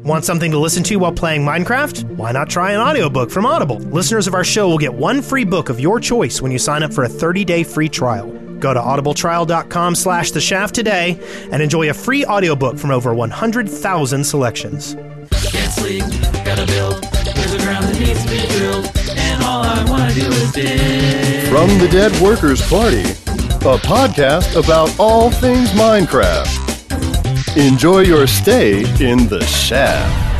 [0.00, 2.16] Want something to listen to while playing Minecraft?
[2.16, 3.76] Why not try an audiobook from Audible?
[3.78, 6.82] Listeners of our show will get one free book of your choice when you sign
[6.82, 8.30] up for a 30-day free trial.
[8.58, 11.20] Go to audibletrial.com slash the shaft today
[11.52, 14.94] and enjoy a free audiobook from over 100,000 selections.
[15.50, 16.04] Can't sleep,
[16.42, 17.04] gotta build.
[17.12, 21.48] There's a ground that needs to be drilled, and all I wanna do is dig.
[21.50, 26.71] From the Dead Workers Party, a podcast about all things Minecraft.
[27.54, 30.30] Enjoy your stay in the shaft.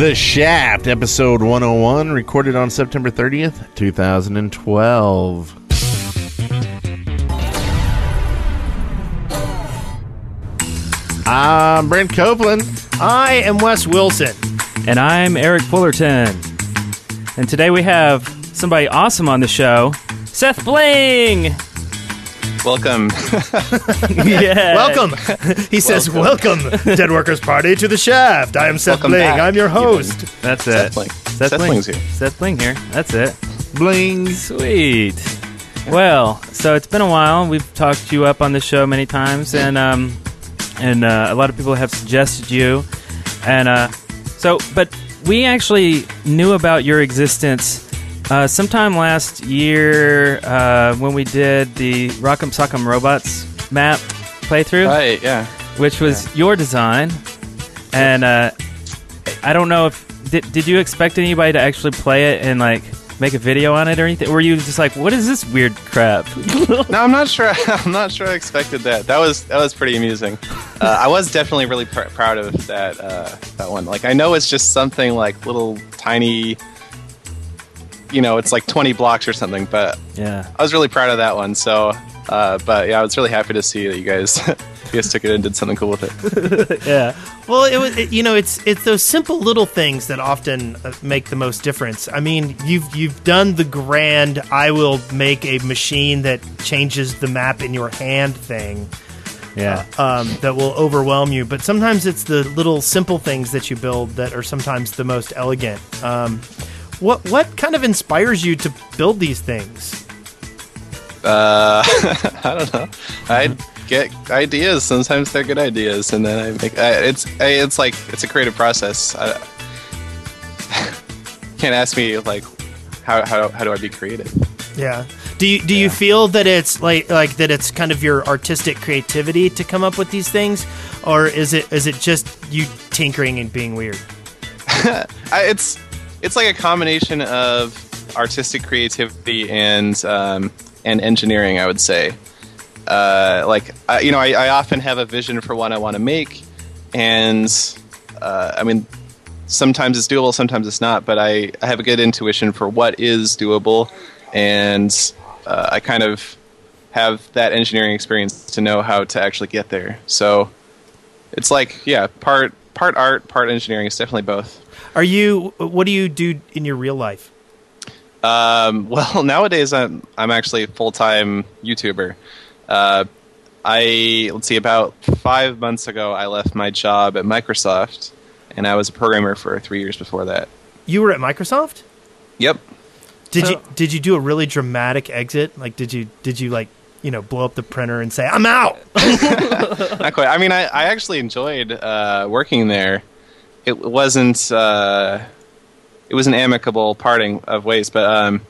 [0.00, 5.56] The Shaft, episode 101, recorded on September 30th, 2012.
[11.24, 12.62] I'm Brent Copeland.
[12.94, 14.34] I am Wes Wilson.
[14.88, 16.36] And I'm Eric Fullerton.
[17.36, 19.92] And today we have somebody awesome on the show,
[20.24, 21.54] Seth Bling.
[22.64, 23.10] Welcome.
[24.24, 24.74] yeah.
[24.74, 25.16] Welcome.
[25.70, 28.56] He says, Welcome, Dead Workers Party, to the Shaft.
[28.56, 29.20] I am Seth Welcome Bling.
[29.22, 30.20] back, I'm your host.
[30.42, 30.92] That's it.
[30.92, 31.10] Seth Bling.
[31.10, 31.70] Seth, Seth Bling.
[31.70, 31.94] Bling's here.
[32.10, 32.74] Seth Bling here.
[32.90, 33.34] That's it.
[33.74, 34.28] Bling.
[34.28, 35.40] Sweet.
[35.88, 37.48] Well, so it's been a while.
[37.48, 40.16] We've talked you up on the show many times, and um,
[40.78, 42.84] and uh, a lot of people have suggested you,
[43.44, 43.88] and uh,
[44.36, 44.94] so but
[45.26, 47.89] we actually knew about your existence
[48.30, 53.98] uh, sometime last year uh, when we did the Rock'em Sock'em Robots map
[54.42, 55.46] playthrough Right, yeah.
[55.78, 57.10] which was your design.
[57.92, 58.50] And uh,
[59.42, 62.82] I don't know if did, did you expect anybody to actually play it and like
[63.20, 64.28] make a video on it or anything?
[64.28, 66.26] Or were you just like, what is this weird crap?
[66.88, 67.52] No, I'm not sure.
[67.66, 69.06] I'm not sure I expected that.
[69.08, 70.38] That was that was pretty amusing.
[70.80, 73.86] Uh, I was definitely really pr- proud of that uh, that one.
[73.86, 76.56] Like I know it's just something like little tiny,
[78.12, 79.64] you know, it's like 20 blocks or something.
[79.66, 80.50] But yeah.
[80.58, 81.54] I was really proud of that one.
[81.54, 81.92] So,
[82.28, 85.24] uh, but yeah, I was really happy to see that you guys you guys took
[85.24, 86.82] it and did something cool with it.
[86.86, 87.14] Yeah.
[87.48, 90.92] Well, it was it, you know it's it's those simple little things that often uh,
[91.02, 92.08] make the most difference.
[92.12, 97.26] I mean, you've you've done the grand I will make a machine that changes the
[97.28, 98.88] map in your hand thing
[99.56, 99.84] Yeah.
[99.98, 104.10] um, that will overwhelm you, but sometimes it's the little simple things that you build
[104.10, 105.80] that are sometimes the most elegant.
[106.04, 106.40] Um,
[107.00, 110.06] what what kind of inspires you to build these things?
[111.24, 111.82] Uh,
[112.44, 112.88] I don't know.
[113.28, 113.56] I
[113.86, 114.84] get ideas.
[114.84, 116.78] Sometimes they're good ideas, and then I make.
[116.78, 119.14] I, it's I, it's like it's a creative process.
[119.16, 119.32] I,
[121.58, 122.44] can't ask me like
[123.02, 124.32] how, how how do I be creative?
[124.76, 125.04] Yeah.
[125.38, 128.76] Do you do you feel that it's like like that it's kind of your artistic
[128.76, 130.66] creativity to come up with these things,
[131.04, 133.98] or is it is it just you tinkering and being weird?
[134.68, 135.78] I, it's
[136.22, 140.52] it's like a combination of artistic creativity and um,
[140.84, 141.58] and engineering.
[141.58, 142.14] I would say.
[142.86, 145.94] Uh, like I, you know, I, I often have a vision for what I want
[145.94, 146.42] to make,
[146.92, 147.48] and
[148.20, 148.86] uh, I mean,
[149.46, 151.04] sometimes it's doable, sometimes it's not.
[151.04, 153.90] But I, I have a good intuition for what is doable,
[154.32, 154.92] and
[155.46, 156.36] uh, I kind of
[156.90, 160.00] have that engineering experience to know how to actually get there.
[160.06, 160.50] So
[161.32, 163.86] it's like yeah, part part art, part engineering.
[163.86, 164.59] It's definitely both.
[164.94, 165.54] Are you?
[165.58, 167.30] What do you do in your real life?
[168.22, 172.14] Um, well, nowadays I'm I'm actually a full time YouTuber.
[172.68, 173.04] Uh,
[173.64, 178.10] I let's see, about five months ago, I left my job at Microsoft,
[178.56, 180.48] and I was a programmer for three years before that.
[180.86, 181.82] You were at Microsoft.
[182.38, 182.58] Yep.
[183.30, 185.56] Did So- you did you do a really dramatic exit?
[185.58, 186.68] Like did you did you like
[187.02, 188.78] you know blow up the printer and say I'm out?
[188.96, 190.26] Not quite.
[190.26, 193.02] I mean, I, I actually enjoyed uh, working there.
[193.64, 195.20] It wasn't uh,
[196.08, 198.42] it was an amicable parting of ways, but um,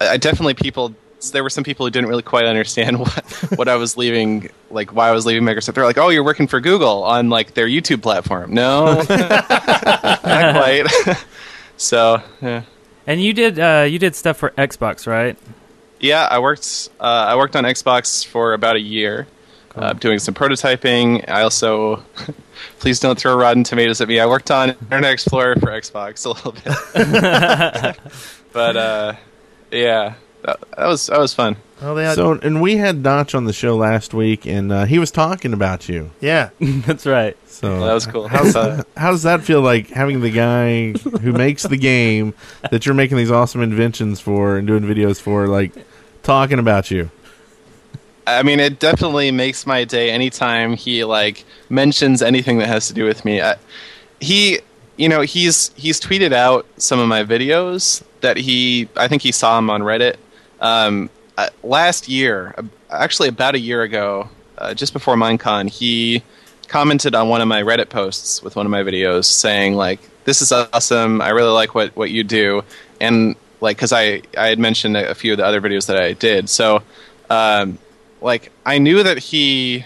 [0.00, 0.94] I I definitely people.
[1.32, 3.24] There were some people who didn't really quite understand what
[3.56, 5.74] what I was leaving, like why I was leaving Microsoft.
[5.74, 10.86] They're like, "Oh, you're working for Google on like their YouTube platform." No, not quite.
[11.76, 12.62] so yeah.
[13.06, 15.36] And you did uh, you did stuff for Xbox, right?
[15.98, 16.88] Yeah, I worked.
[17.00, 19.26] Uh, I worked on Xbox for about a year,
[19.78, 21.28] uh, doing some prototyping.
[21.28, 21.96] I also,
[22.78, 24.20] please don't throw Rotten Tomatoes at me.
[24.20, 27.98] I worked on Internet Explorer for Xbox a little bit,
[28.52, 29.14] but uh,
[29.70, 31.56] yeah, that, that was that was fun.
[31.80, 34.98] They had, So, and we had Notch on the show last week, and uh, he
[34.98, 36.10] was talking about you.
[36.20, 36.50] yeah.
[36.60, 37.36] That's right.
[37.46, 38.26] So Well, that was cool.
[38.26, 42.34] How's uh, How does that feel like having the guy who makes the game
[42.70, 45.72] that you're making these awesome inventions for and doing videos for, like
[46.24, 47.10] talking about you?
[48.28, 52.94] I mean, it definitely makes my day anytime he like mentions anything that has to
[52.94, 53.40] do with me.
[53.40, 53.56] I,
[54.20, 54.60] he,
[54.96, 59.32] you know, he's he's tweeted out some of my videos that he, I think he
[59.32, 60.16] saw them on Reddit.
[60.60, 62.54] Um, uh, last year,
[62.90, 64.28] actually about a year ago,
[64.58, 66.22] uh, just before Minecon, he
[66.66, 70.42] commented on one of my Reddit posts with one of my videos saying like, "This
[70.42, 71.20] is awesome.
[71.22, 72.62] I really like what what you do,"
[73.00, 75.96] and like because I I had mentioned a, a few of the other videos that
[75.96, 76.82] I did, so
[77.30, 77.78] um,
[78.20, 79.84] like I knew that he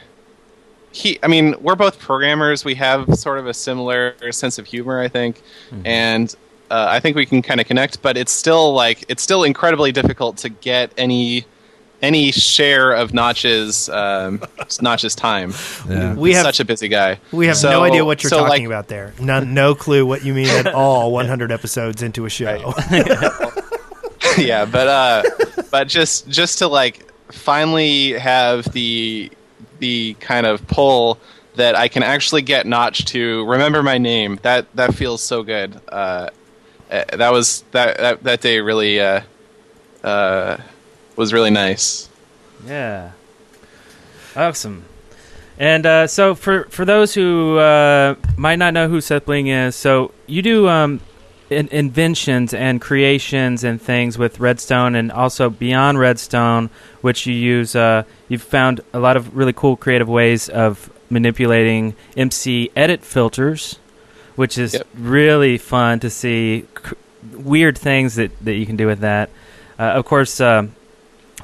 [0.92, 2.64] he I mean we're both programmers.
[2.64, 5.42] We have sort of a similar sense of humor, I think,
[5.84, 6.34] and.
[6.70, 9.92] Uh, I think we can kind of connect, but it's still like it's still incredibly
[9.92, 11.44] difficult to get any
[12.00, 14.40] any share of Notch's um,
[14.80, 15.52] Notch's time.
[15.86, 16.14] Yeah.
[16.14, 17.20] We have such a busy guy.
[17.30, 19.12] we have So- no idea what you're so, talking like, about there.
[19.20, 21.12] No, no clue what you mean at all.
[21.12, 22.72] 100 episodes into a show.
[24.38, 25.22] yeah, but uh,
[25.70, 29.30] but just just to like finally have the
[29.78, 31.18] the kind of pull
[31.56, 34.38] that I can actually get Notch to remember my name.
[34.42, 35.80] That that feels so good.
[35.88, 36.30] Uh,
[36.90, 39.22] uh, that was that that, that day really uh,
[40.04, 40.58] uh,
[41.16, 42.08] was really nice.
[42.66, 43.12] Yeah.
[44.36, 44.84] Awesome.
[45.58, 49.76] And uh, so for for those who uh, might not know who Seth Bling is,
[49.76, 51.00] so you do um,
[51.52, 56.70] in- inventions and creations and things with Redstone, and also beyond Redstone,
[57.00, 57.76] which you use.
[57.76, 63.78] Uh, you've found a lot of really cool creative ways of manipulating MC edit filters,
[64.36, 64.86] which is Yep.
[64.98, 66.66] really fun to see.
[66.84, 66.96] C-
[67.34, 69.30] weird things that, that you can do with that.
[69.78, 70.72] Uh, of course, um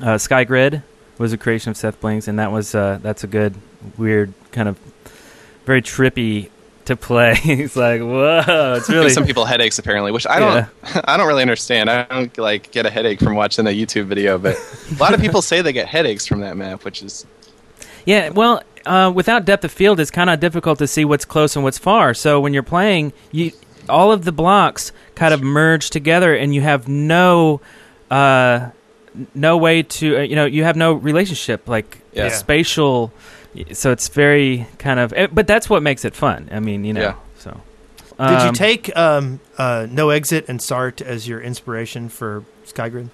[0.00, 0.82] uh, SkyGrid
[1.18, 3.54] was a creation of Seth Bling's, and that was uh, that's a good,
[3.96, 4.78] weird kind of
[5.66, 6.48] very trippy
[6.88, 7.34] to play.
[7.44, 10.66] It's like whoa, it's really some people headaches apparently, which I don't
[11.08, 11.88] I don't really understand.
[11.88, 14.56] I don't like get a headache from watching a YouTube video, but
[14.90, 17.24] a lot of people say they get headaches from that map, which is
[18.04, 18.30] yeah.
[18.30, 21.64] Well, uh, without depth of field, it's kind of difficult to see what's close and
[21.64, 22.14] what's far.
[22.14, 23.52] So when you're playing, you
[23.88, 27.60] all of the blocks kind of merge together, and you have no.
[28.10, 28.70] Uh,
[29.34, 32.28] no way to uh, you know you have no relationship like Yeah.
[32.28, 33.12] spatial
[33.72, 36.92] so it's very kind of eh, but that's what makes it fun i mean you
[36.92, 37.14] know Yeah.
[37.38, 37.50] so
[38.18, 43.08] Did you Um, take um, uh, No Exit and Sartre as your inspiration for Skygrid?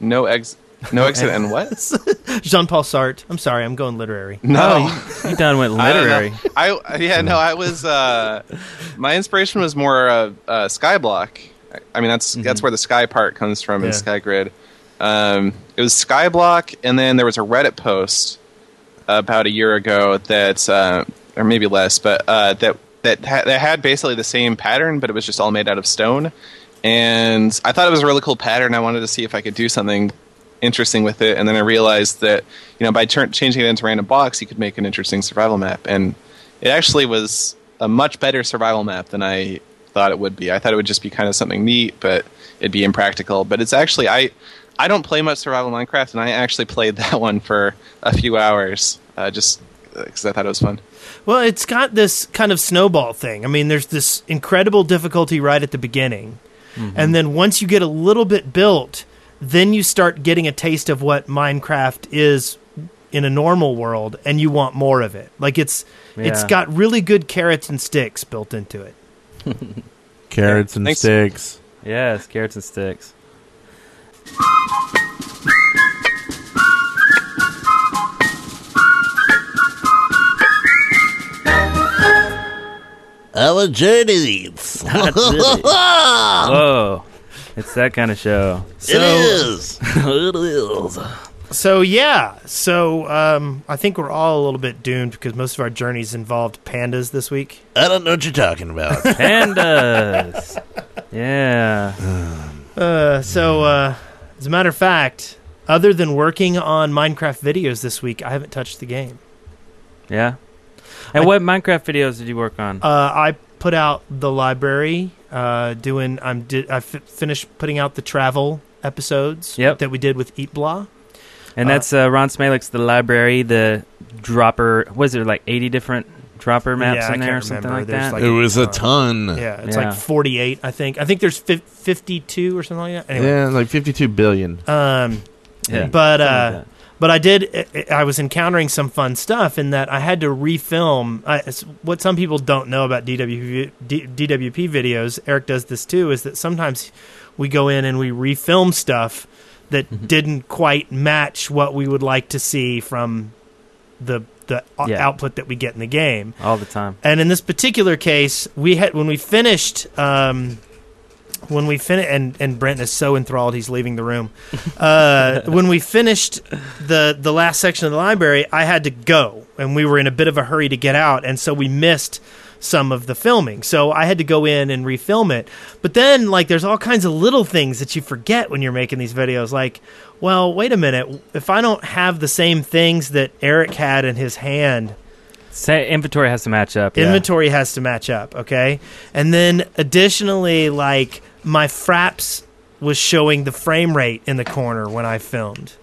[0.00, 0.56] no ex
[0.90, 1.68] no exit and what?
[2.42, 3.22] Jean Paul Sartre.
[3.30, 4.40] I'm sorry, I'm going literary.
[4.42, 4.88] No.
[4.90, 6.18] Oh, you done went I don't know.
[6.18, 6.32] literary.
[6.56, 8.42] I yeah no I was uh,
[8.96, 11.38] my inspiration was more uh, uh, Skyblock.
[11.72, 12.42] I- I mean that's Mm-hmm.
[12.42, 13.94] that's where the sky part comes from in Yeah.
[13.96, 14.50] Skygrid.
[14.98, 18.38] Um, it was Skyblock, and then there was a Reddit post
[19.08, 21.04] about a year ago that, uh,
[21.36, 25.10] or maybe less, but uh, that that ha- that had basically the same pattern, but
[25.10, 26.32] it was just all made out of stone.
[26.84, 28.74] And I thought it was a really cool pattern.
[28.74, 30.10] I wanted to see if I could do something
[30.60, 32.44] interesting with it, and then I realized that
[32.78, 35.58] you know by turn- changing it into random blocks, you could make an interesting survival
[35.58, 36.14] map, and
[36.60, 40.50] it actually was a much better survival map than I thought it would be.
[40.50, 42.24] I thought it would just be kind of something neat, but
[42.60, 43.44] it'd be impractical.
[43.44, 44.30] But it's actually I
[44.82, 48.36] I don't play much survival Minecraft, and I actually played that one for a few
[48.36, 49.60] hours uh, just
[49.94, 50.80] because I thought it was fun.
[51.26, 53.44] Well, it's got this kind of snowball thing.
[53.44, 56.38] I mean, there's this incredible difficulty right at the beginning.
[56.96, 59.04] And then once you get a little bit built,
[59.42, 62.56] then you start getting a taste of what Minecraft is
[63.12, 65.30] in a normal world and you want more of it.
[65.38, 65.84] Like it's
[66.16, 66.48] it's Yeah.
[66.48, 68.94] got really good carrots and sticks built into it.
[70.30, 71.00] Carrots and Thanks.
[71.00, 71.60] sticks.
[71.84, 73.12] Yes, carrots and sticks.
[83.34, 84.82] Our journeys.
[84.86, 87.02] Whoa,
[87.56, 88.64] it's that kind of show.
[88.78, 89.78] So it is.
[89.82, 90.98] it is.
[91.50, 95.60] So yeah, so um, I think we're all a little bit doomed because most of
[95.60, 97.60] our journeys involved pandas this week.
[97.74, 98.92] I don't know what you're talking about.
[99.04, 100.62] Pandas.
[101.10, 101.94] yeah.
[102.76, 103.94] Uh, so uh,
[104.42, 108.50] as a matter of fact, other than working on Minecraft videos this week, I haven't
[108.50, 109.20] touched the game.
[110.08, 110.34] Yeah.
[111.14, 112.80] And I- what Minecraft videos did you work on?
[112.82, 115.12] Uh, I put out the library.
[115.30, 119.78] Uh, doing I'm did I finished putting out the travel episodes Yep.
[119.78, 120.86] that we did with Eat Blah.
[121.56, 123.84] and uh, that's uh, Ron Smalik's The Library, the
[124.20, 124.88] dropper.
[124.94, 126.06] Was there like 80 different
[126.42, 127.78] dropper maps Yeah, in there or something remember.
[127.80, 128.12] like There's that?
[128.14, 129.26] like- it was a Uh, ton.
[129.38, 129.90] Yeah, it's Yeah.
[129.90, 130.98] like 48, I think.
[130.98, 133.12] I think there's fif- 52 or something like that.
[133.14, 134.58] Anyway, Yeah, like 52 billion.
[134.66, 135.22] um,
[135.70, 135.86] yeah.
[135.86, 136.64] but uh, like
[136.98, 137.66] but I did.
[137.74, 141.22] I- I was encountering some fun stuff in that I had to refilm.
[141.26, 141.42] I,
[141.82, 145.18] what some people don't know about DWP, D, DWP videos.
[145.26, 146.10] Eric does this too.
[146.12, 146.92] Is that sometimes
[147.36, 149.26] we go in and we refilm stuff
[149.70, 150.06] that Mm-hmm.
[150.06, 153.32] didn't quite match what we would like to see from
[154.00, 154.20] the
[154.76, 155.06] the Yeah.
[155.06, 156.34] output that we get in the game.
[156.42, 156.96] all the time.
[157.02, 160.58] And in this particular case, we had when we finished um,
[161.48, 164.30] when we finished, and and Brent is so enthralled he's leaving the room.
[164.78, 166.40] Uh, when we finished
[166.86, 170.06] the the last section of the library, I had to go, and we were in
[170.06, 172.20] a bit of a hurry to get out, and so we missed
[172.62, 173.62] some of the filming.
[173.62, 175.48] So I had to go in and refilm it.
[175.82, 178.98] But then, like, there's all kinds of little things that you forget when you're making
[179.00, 179.50] these videos.
[179.50, 179.80] Like,
[180.20, 184.14] well, wait a minute, if I don't have the same things that Eric had in
[184.16, 184.94] his hand
[185.50, 186.96] Say, inventory has to match up.
[186.96, 187.04] yeah.
[187.06, 188.80] inventory has to match up okay
[189.12, 192.42] and then additionally like my fraps
[192.80, 195.74] was showing the frame rate in the corner when i filmed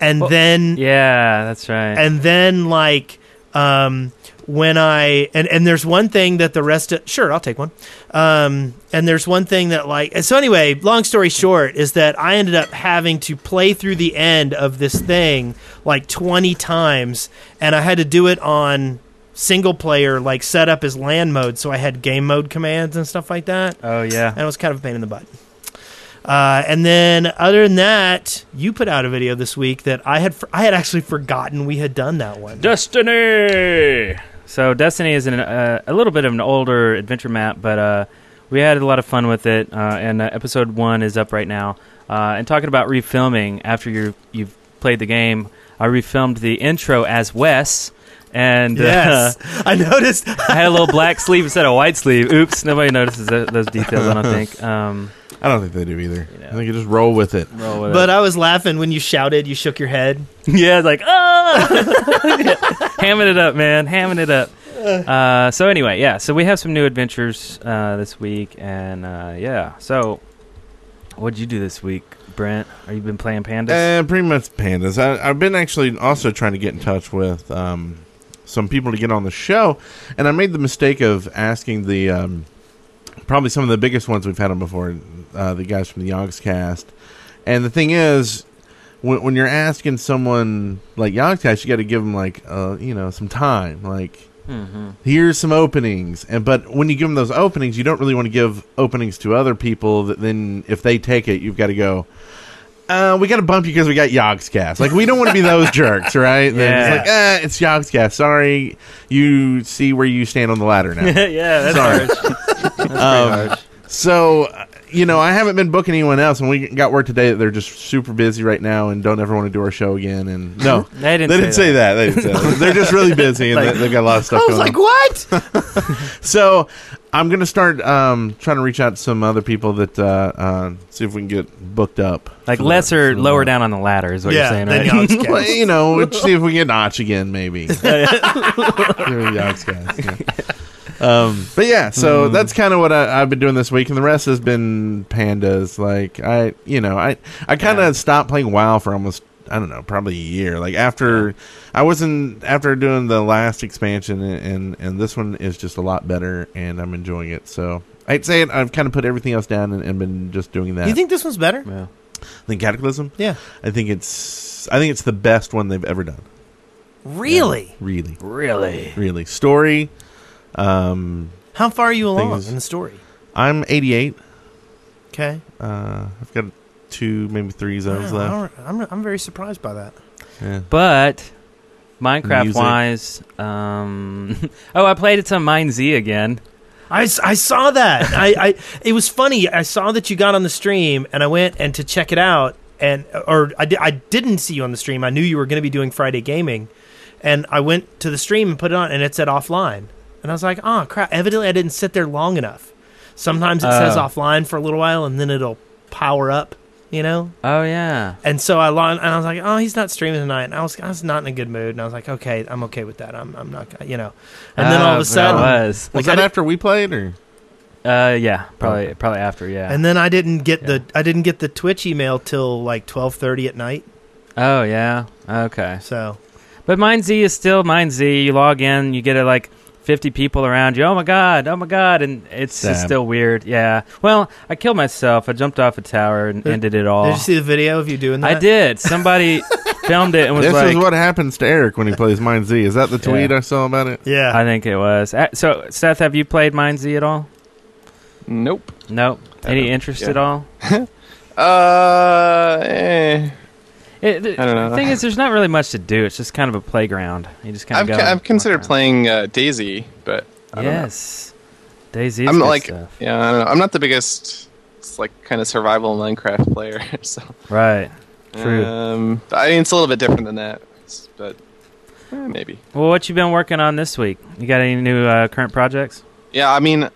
[0.00, 1.94] and Well, then Yeah, that's right.
[1.96, 3.20] and then like
[3.54, 4.10] um
[4.46, 7.70] when i and and there's one thing that the rest of sure i'll take one
[8.12, 12.36] um and there's one thing that like so anyway long story short is that i
[12.36, 17.28] ended up having to play through the end of this thing like 20 times
[17.60, 19.00] and i had to do it on
[19.34, 23.06] single player like set up as land mode so i had game mode commands and
[23.06, 24.30] stuff like that oh yeah.
[24.30, 25.26] and it was kind of a pain in the butt.
[26.26, 30.18] Uh, and then, other than that, you put out a video this week that I
[30.18, 32.60] had I had actually forgotten we had done that one.
[32.60, 34.18] Destiny.
[34.46, 38.04] So Destiny is an, uh, a little bit of an older adventure map, but uh,
[38.50, 39.72] we had a lot of fun with it.
[39.72, 41.76] Uh, and uh, episode one is up right now.
[42.08, 45.48] Uh, and talking about refilming after you you've played the game,
[45.80, 47.90] I refilmed the intro as Wes.
[48.32, 50.28] And Yes, uh, I noticed.
[50.28, 52.32] I had a little black sleeve instead of white sleeve.
[52.32, 54.06] Oops, nobody notices those details.
[54.06, 54.62] I don't think.
[54.62, 55.10] Um,
[55.46, 56.28] I don't think they do either.
[56.32, 56.46] You know.
[56.48, 57.48] I think you just roll with it.
[57.54, 58.12] roll with But it.
[58.12, 59.46] I was laughing when you shouted.
[59.46, 60.20] You shook your head.
[60.46, 61.66] yeah, like ah,
[63.00, 64.50] hamming it up, man, hamming it up.
[64.76, 66.18] Uh, so anyway, yeah.
[66.18, 69.76] So we have some new adventures uh, this week, and uh, yeah.
[69.78, 70.20] So,
[71.16, 72.04] what'd you do this week,
[72.36, 72.66] Brent?
[72.86, 74.00] Are you been playing pandas?
[74.00, 74.98] Uh, pretty much pandas.
[74.98, 77.98] I, I've been actually also trying to get in touch with um,
[78.44, 79.78] some people to get on the show,
[80.16, 82.44] and I made the mistake of asking the um,
[83.26, 84.94] probably some of the biggest ones we've had on before,
[85.36, 86.86] uh, the guys from the Yogscast.
[87.46, 88.44] And the thing is,
[89.02, 92.94] when, when you're asking someone like Yogscast, you got to give them like uh, you
[92.94, 94.90] know some time, like mm-hmm.
[95.04, 98.26] here's some openings and but when you give them those openings you don't really want
[98.26, 101.74] to give openings to other people that then if they take it you've got to
[101.74, 102.06] go
[102.88, 104.78] uh, we got to bump you because we got Yogscast.
[104.78, 106.54] Like, we don't want to be those jerks, right?
[106.54, 106.88] Yeah.
[106.88, 108.12] It's like, eh, it's Yogscast.
[108.12, 108.78] Sorry,
[109.08, 111.04] you see where you stand on the ladder now.
[111.06, 112.06] yeah, that's Sorry.
[112.06, 112.76] harsh.
[112.76, 113.60] That's Um, harsh.
[113.88, 117.36] So, you know, I haven't been booking anyone else, and we got word today that
[117.36, 120.28] they're just super busy right now and don't ever want to do our show again.
[120.28, 121.30] And no, They didn't.
[121.30, 121.94] they didn't say that.
[121.94, 122.56] They didn't say that.
[122.58, 124.58] They're just really busy and Like- they, they've got a lot of stuff I was
[124.58, 124.82] going like, on.
[125.82, 125.84] "What?"
[126.24, 126.68] So
[127.12, 130.72] I'm gonna start um, trying to reach out to some other people that uh, uh,
[130.90, 132.28] see if we can get booked up.
[132.46, 133.46] Like for the- lesser, for the lower month.
[133.46, 135.08] down on the ladder is what yeah, you're saying, then right?
[135.08, 135.28] Yogscast.
[135.30, 137.68] Well, you know, let's see if we can get Notch again, maybe.
[137.68, 140.16] Yogscast, yeah.
[141.06, 143.96] Um, but yeah, so that's kind of what I, I've been doing this week, and
[143.96, 145.78] the rest has been pandas.
[145.78, 147.16] Like I, you know, I
[147.48, 147.92] I kind of Yeah.
[147.92, 150.58] stopped playing WoW for almost I don't know, probably a year.
[150.58, 151.34] Like after
[151.72, 155.82] I wasn't after doing the last expansion, and, and and this one is just a
[155.82, 157.46] lot better, and I'm enjoying it.
[157.46, 160.50] So I'd say it, I've kind of put everything else down and, and been just
[160.52, 160.88] doing that.
[160.88, 161.62] You think this one's better?
[161.66, 161.86] Yeah.
[162.48, 163.12] the Cataclysm?
[163.18, 163.36] Yeah.
[163.62, 166.22] I think it's I think it's the best one they've ever done.
[167.04, 167.74] Really?
[167.80, 168.92] Really, Really?
[168.96, 169.24] really.
[169.26, 169.90] Story.
[170.56, 172.94] Um, How far are you along Things- in the story?
[173.34, 174.14] I'm 88.
[175.12, 175.40] Okay.
[175.60, 176.46] Uh, I've got
[176.90, 178.56] two, maybe three zones Wow, left.
[178.56, 179.92] don't- I'm, I'm very surprised by that.
[180.42, 180.60] Yeah.
[180.68, 181.30] But
[182.00, 182.62] Minecraft Music.
[182.62, 184.36] wise, um,
[184.74, 186.40] oh, I played it on Mine Z again.
[186.90, 188.12] I, s- I saw that.
[188.14, 189.48] I, I it was funny.
[189.48, 192.18] I saw that you got on the stream, and I went and to check it
[192.18, 195.02] out, and or I, di- I didn't see you on the stream.
[195.04, 196.68] I knew you were going to be doing Friday gaming,
[197.22, 199.86] and I went to the stream and put it on, and it said offline,
[200.22, 201.12] and I was like, oh crap!
[201.12, 202.72] Evidently, I didn't sit there long enough.
[203.14, 204.00] Sometimes it says Oh.
[204.02, 205.58] offline for a little while, and then it'll
[205.90, 206.54] power up.
[206.88, 208.14] You know, Oh yeah.
[208.22, 210.62] and so I log, and I was like, "Oh, he's not streaming tonight." And I
[210.62, 212.84] was, I was not in a good mood, and I was like, "Okay, I'm okay
[212.84, 213.12] with that.
[213.14, 214.12] I'm, I'm not, gonna-" you know."
[214.56, 215.90] And then all of Ah, a sudden, it was.
[215.92, 217.14] Was Like, I that after we played, or
[217.84, 219.72] Uh, yeah, probably, probably after, yeah.
[219.72, 220.66] And then I didn't get Yeah.
[220.68, 223.82] the I didn't get the Twitch email till like twelve thirty at night.
[224.36, 225.78] oh yeah, okay.
[225.82, 226.18] So
[226.66, 228.22] But Mine Z is still Mine Z.
[228.22, 229.50] You log in, you get it like
[229.86, 230.82] fifty people around you.
[230.82, 233.44] Oh my god, oh my god, and it's just still weird.
[233.44, 233.82] Yeah.
[234.02, 235.28] Well, I killed myself.
[235.28, 237.04] I jumped off a tower and Did- ended it all.
[237.04, 238.36] did you see the video of you doing that?
[238.36, 238.80] I did.
[238.80, 239.40] Somebody
[239.84, 242.44] filmed it and was this like, is what happens to Eric when he plays Mine
[242.44, 242.60] Z.
[242.60, 243.36] Is that the tweet Yeah.
[243.36, 244.00] I saw about it?
[244.04, 244.32] Yeah.
[244.36, 245.14] I think it was.
[245.14, 247.28] Uh, So, Seth, have you played Mine Z at all?
[248.26, 248.72] Nope.
[248.88, 249.20] Nope.
[249.44, 250.10] Any interest yeah.
[250.10, 250.44] at all?
[251.36, 253.30] Uh, eh.
[254.02, 254.70] It, the I don't know.
[254.70, 256.04] The thing is, there's not really much to do.
[256.04, 257.28] It's just kind of a playground.
[257.42, 258.10] You just kind I've, of co- go.
[258.10, 260.62] I've considered playing uh, DayZ, but I.
[260.62, 261.32] Yes.
[261.92, 262.28] DayZ.
[262.28, 263.50] I'm like, yeah, I don't know.
[263.50, 266.80] I'm not the biggest, it's like kind of survival Minecraft player.
[267.02, 267.90] So, right.
[268.34, 268.64] True.
[268.66, 271.36] um, I mean, it's a little bit different than that, It's- but
[272.12, 272.58] eh, maybe.
[272.74, 274.18] well, what you been working on this week?
[274.38, 276.02] You got any new uh, current projects?
[276.32, 276.90] Yeah, I mean,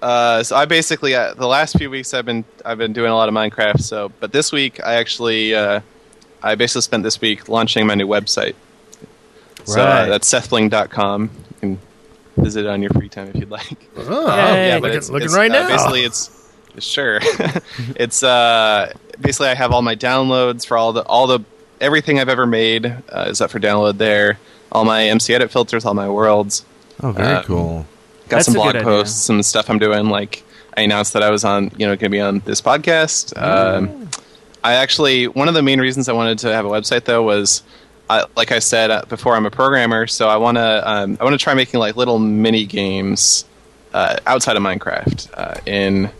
[0.00, 3.14] uh, so I basically uh, the last few weeks I've been I've been doing a
[3.14, 3.82] lot of Minecraft.
[3.82, 5.80] So, but this week I actually uh,
[6.42, 8.54] I basically spent this week launching my new website.
[9.64, 10.08] So uh, Right.
[10.08, 11.22] that's sethbling.com.
[11.54, 11.78] You can
[12.36, 13.88] visit it on your free time if you'd like.
[13.96, 14.68] Oh, Yay.
[14.68, 15.68] yeah, looking, it's, looking it's, right uh, now.
[15.68, 16.30] Basically, it's
[16.78, 17.18] sure.
[17.96, 21.40] it's uh, basically I have all my downloads for all the all the
[21.80, 24.38] everything I've ever made uh, is up for download there.
[24.70, 26.64] All my MC edit filters, all my worlds.
[27.02, 27.86] Oh, very Um, cool.
[28.28, 28.84] Got That's some blog good idea.
[28.88, 30.08] posts, some stuff I'm doing.
[30.08, 30.44] Like
[30.76, 33.36] I announced that I was on, you know, going to be on this podcast.
[33.40, 34.08] Um,
[34.68, 37.62] I actually one of the main reasons I wanted to have a website though was,
[38.10, 41.24] I, like I said uh, before, I'm a programmer, so I want to um, I
[41.24, 43.46] want to try making like little mini games
[43.94, 46.10] uh, outside of Minecraft uh, in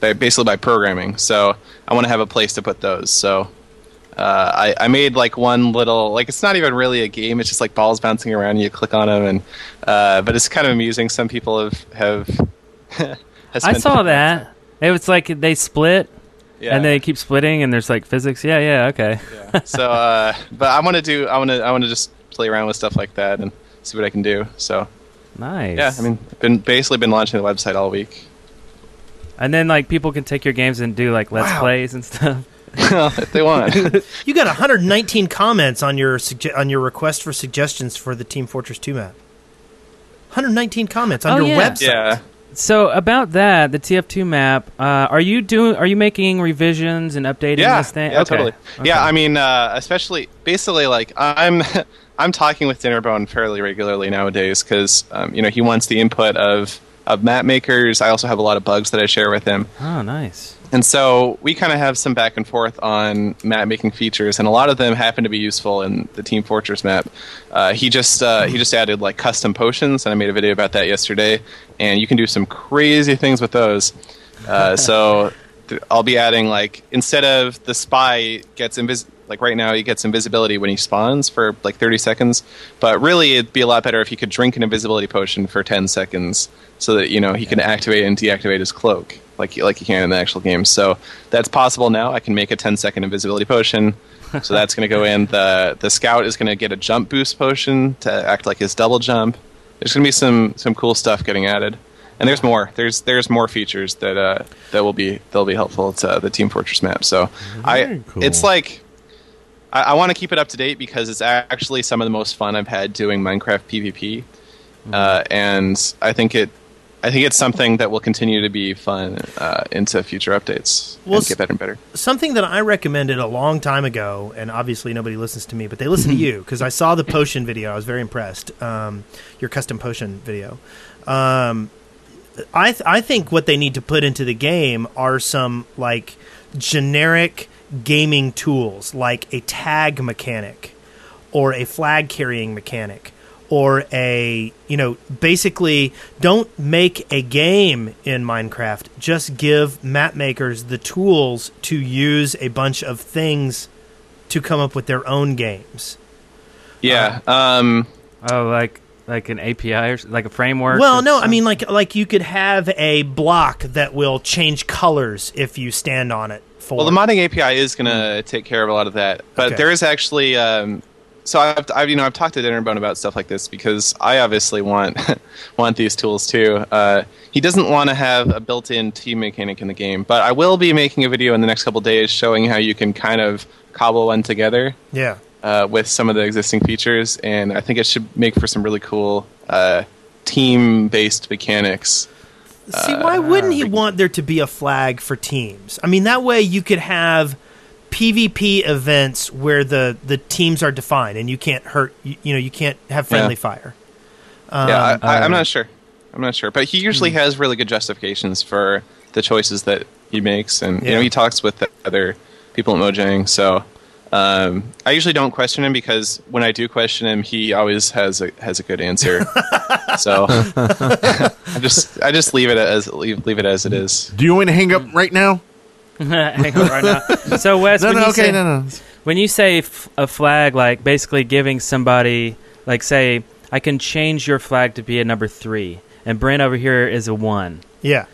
[0.00, 1.18] by, basically by programming.
[1.18, 1.54] So
[1.86, 3.10] I want to have a place to put those.
[3.10, 3.48] So.
[4.16, 7.40] Uh, I, I made like one little like it's not even really a game.
[7.40, 8.50] It's just like balls bouncing around.
[8.50, 9.42] and You click on them, and
[9.86, 11.08] uh, but it's kind of amusing.
[11.08, 12.48] Some people have have.
[13.54, 14.52] I saw that.
[14.82, 16.10] It was like they split
[16.60, 16.76] yeah.
[16.76, 18.44] and they keep splitting, and there's like physics.
[18.44, 19.18] Yeah, yeah, okay.
[19.54, 19.60] yeah.
[19.64, 21.26] So, uh, but I want to do.
[21.26, 21.62] I want to.
[21.62, 23.50] I want to just play around with stuff like that and
[23.82, 24.46] see what I can do.
[24.56, 24.86] So
[25.38, 25.78] Nice.
[25.78, 28.26] yeah, I mean, been basically been launching the website all week.
[29.38, 31.60] and then like people can take your games and do like let's Wow.
[31.60, 32.44] plays and stuff.
[32.74, 33.74] if they want.
[34.26, 38.46] You got 119 comments on your sugge- on your request for suggestions for the Team
[38.46, 39.14] Fortress 2 map.
[40.28, 41.70] 119 comments on Oh, your yeah.
[41.70, 41.80] website.
[41.88, 42.18] yeah.
[42.52, 45.76] So about that, the TF2 map, uh, are you doing?
[45.76, 48.12] Are you making revisions and updating yeah, this thing?
[48.12, 48.36] Yeah, Okay.
[48.36, 48.52] totally.
[48.82, 51.62] Yeah, I mean, uh, especially basically like I'm
[52.18, 56.36] I'm talking with Dinnerbone fairly regularly nowadays because um, you know he wants the input
[56.36, 58.00] of of map makers.
[58.00, 59.66] I also have a lot of bugs that I share with him.
[59.80, 60.56] Oh, nice.
[60.72, 64.46] And so we kind of have some back and forth on map making features, and
[64.46, 67.08] a lot of them happen to be useful in the Team Fortress map.
[67.50, 70.52] Uh, he just uh, he just added like custom potions, and I made a video
[70.52, 71.42] about that yesterday.
[71.80, 73.92] And you can do some crazy things with those.
[74.46, 75.32] Uh, so
[75.68, 79.84] th- I'll be adding like instead of the spy gets invis like right now he
[79.84, 82.42] gets invisibility when he spawns for like 30 seconds,
[82.80, 85.62] but really it'd be a lot better if he could drink an invisibility potion for
[85.64, 89.78] 10 seconds, so that you know he can activate and deactivate his cloak like like
[89.78, 90.64] he can in the actual game.
[90.64, 90.98] So
[91.30, 92.12] that's possible now.
[92.12, 93.94] I can make a 10 second invisibility potion.
[94.42, 95.26] So that's going to go in.
[95.26, 98.74] The the scout is going to get a jump boost potion to act like his
[98.74, 99.36] double jump.
[99.80, 101.76] There's going to be some some cool stuff getting added.
[102.20, 102.70] And there's more.
[102.74, 106.50] There's there's more features that uh, that will be that'll be helpful to the Team
[106.50, 107.02] Fortress map.
[107.02, 107.30] So
[107.64, 108.22] I cool.
[108.22, 108.82] it's like
[109.72, 112.10] I, I want to keep it up to date because it's actually some of the
[112.10, 114.24] most fun I've had doing Minecraft PvP,
[114.92, 116.50] uh, and I think it
[117.02, 121.18] I think it's something that will continue to be fun uh, into future updates Well,
[121.18, 121.78] and get better and better.
[121.94, 125.78] Something that I recommended a long time ago, and obviously nobody listens to me, but
[125.78, 127.72] they listen to you because I saw the potion video.
[127.72, 128.50] I was very impressed.
[128.62, 129.04] Um,
[129.38, 130.58] your custom potion video.
[131.06, 131.70] Um,
[132.54, 136.16] I th- I think what they need to put into the game are some like
[136.56, 137.48] generic
[137.84, 140.74] gaming tools, like a tag mechanic,
[141.32, 143.12] or a flag carrying mechanic,
[143.50, 148.86] or a you know basically don't make a game in Minecraft.
[148.98, 153.68] Just give map makers the tools to use a bunch of things
[154.30, 155.98] to come up with their own games.
[156.80, 157.20] Yeah.
[157.26, 157.86] Um,
[158.30, 160.78] Oh, like like an API or like a framework.
[160.78, 164.66] Well, or no, I mean like like you could have a block that will change
[164.66, 166.42] colors if you stand on it.
[166.58, 169.22] For Well, the modding API is going to take care of a lot of that,
[169.34, 169.56] but Okay.
[169.56, 170.36] there is actually.
[170.36, 170.82] Um,
[171.24, 174.18] so I've, I've you know I've talked to Dinnerbone about stuff like this because I
[174.18, 174.98] obviously want
[175.56, 176.64] want these tools too.
[176.70, 180.32] Uh, he doesn't want to have a built-in team mechanic in the game, but I
[180.32, 183.20] will be making a video in the next couple days showing how you can kind
[183.20, 185.18] of cobble one together yeah.
[185.42, 188.62] uh, with some of the existing features, and I think it should make for some
[188.62, 189.84] really cool uh,
[190.24, 192.08] team-based mechanics.
[192.68, 195.80] See, why wouldn't he want there to be a flag for teams?
[195.82, 197.36] I mean, that way you could have
[198.00, 202.38] PvP events where the, the teams are defined and you can't hurt, you, you know,
[202.38, 203.38] you can't have friendly Yeah.
[203.40, 203.74] fire.
[204.50, 205.68] yeah, I, I, I'm not sure.
[206.14, 206.84] I'm not sure, but he Hmm.
[206.86, 208.82] usually has really good justifications for
[209.12, 212.16] the choices that he makes, and you know he talks with the other
[212.54, 213.28] people at Mojang.
[213.28, 213.62] So
[214.12, 218.20] um, I usually don't question him because when I do question him, he always has
[218.22, 219.24] a has a good answer.
[219.98, 224.08] so I just I just leave it as leave, leave it as it is.
[224.16, 225.40] Do you want me to hang up right now?
[226.08, 227.36] Hang on right now.
[227.36, 228.66] So Wes, No, when no, you okay, say, no, no.
[229.04, 232.36] when you say f- a flag, like basically giving somebody,
[232.66, 236.56] like say, I can change your flag to be a number three, and Brent over
[236.56, 237.60] here is a one.
[237.82, 238.06] Yeah.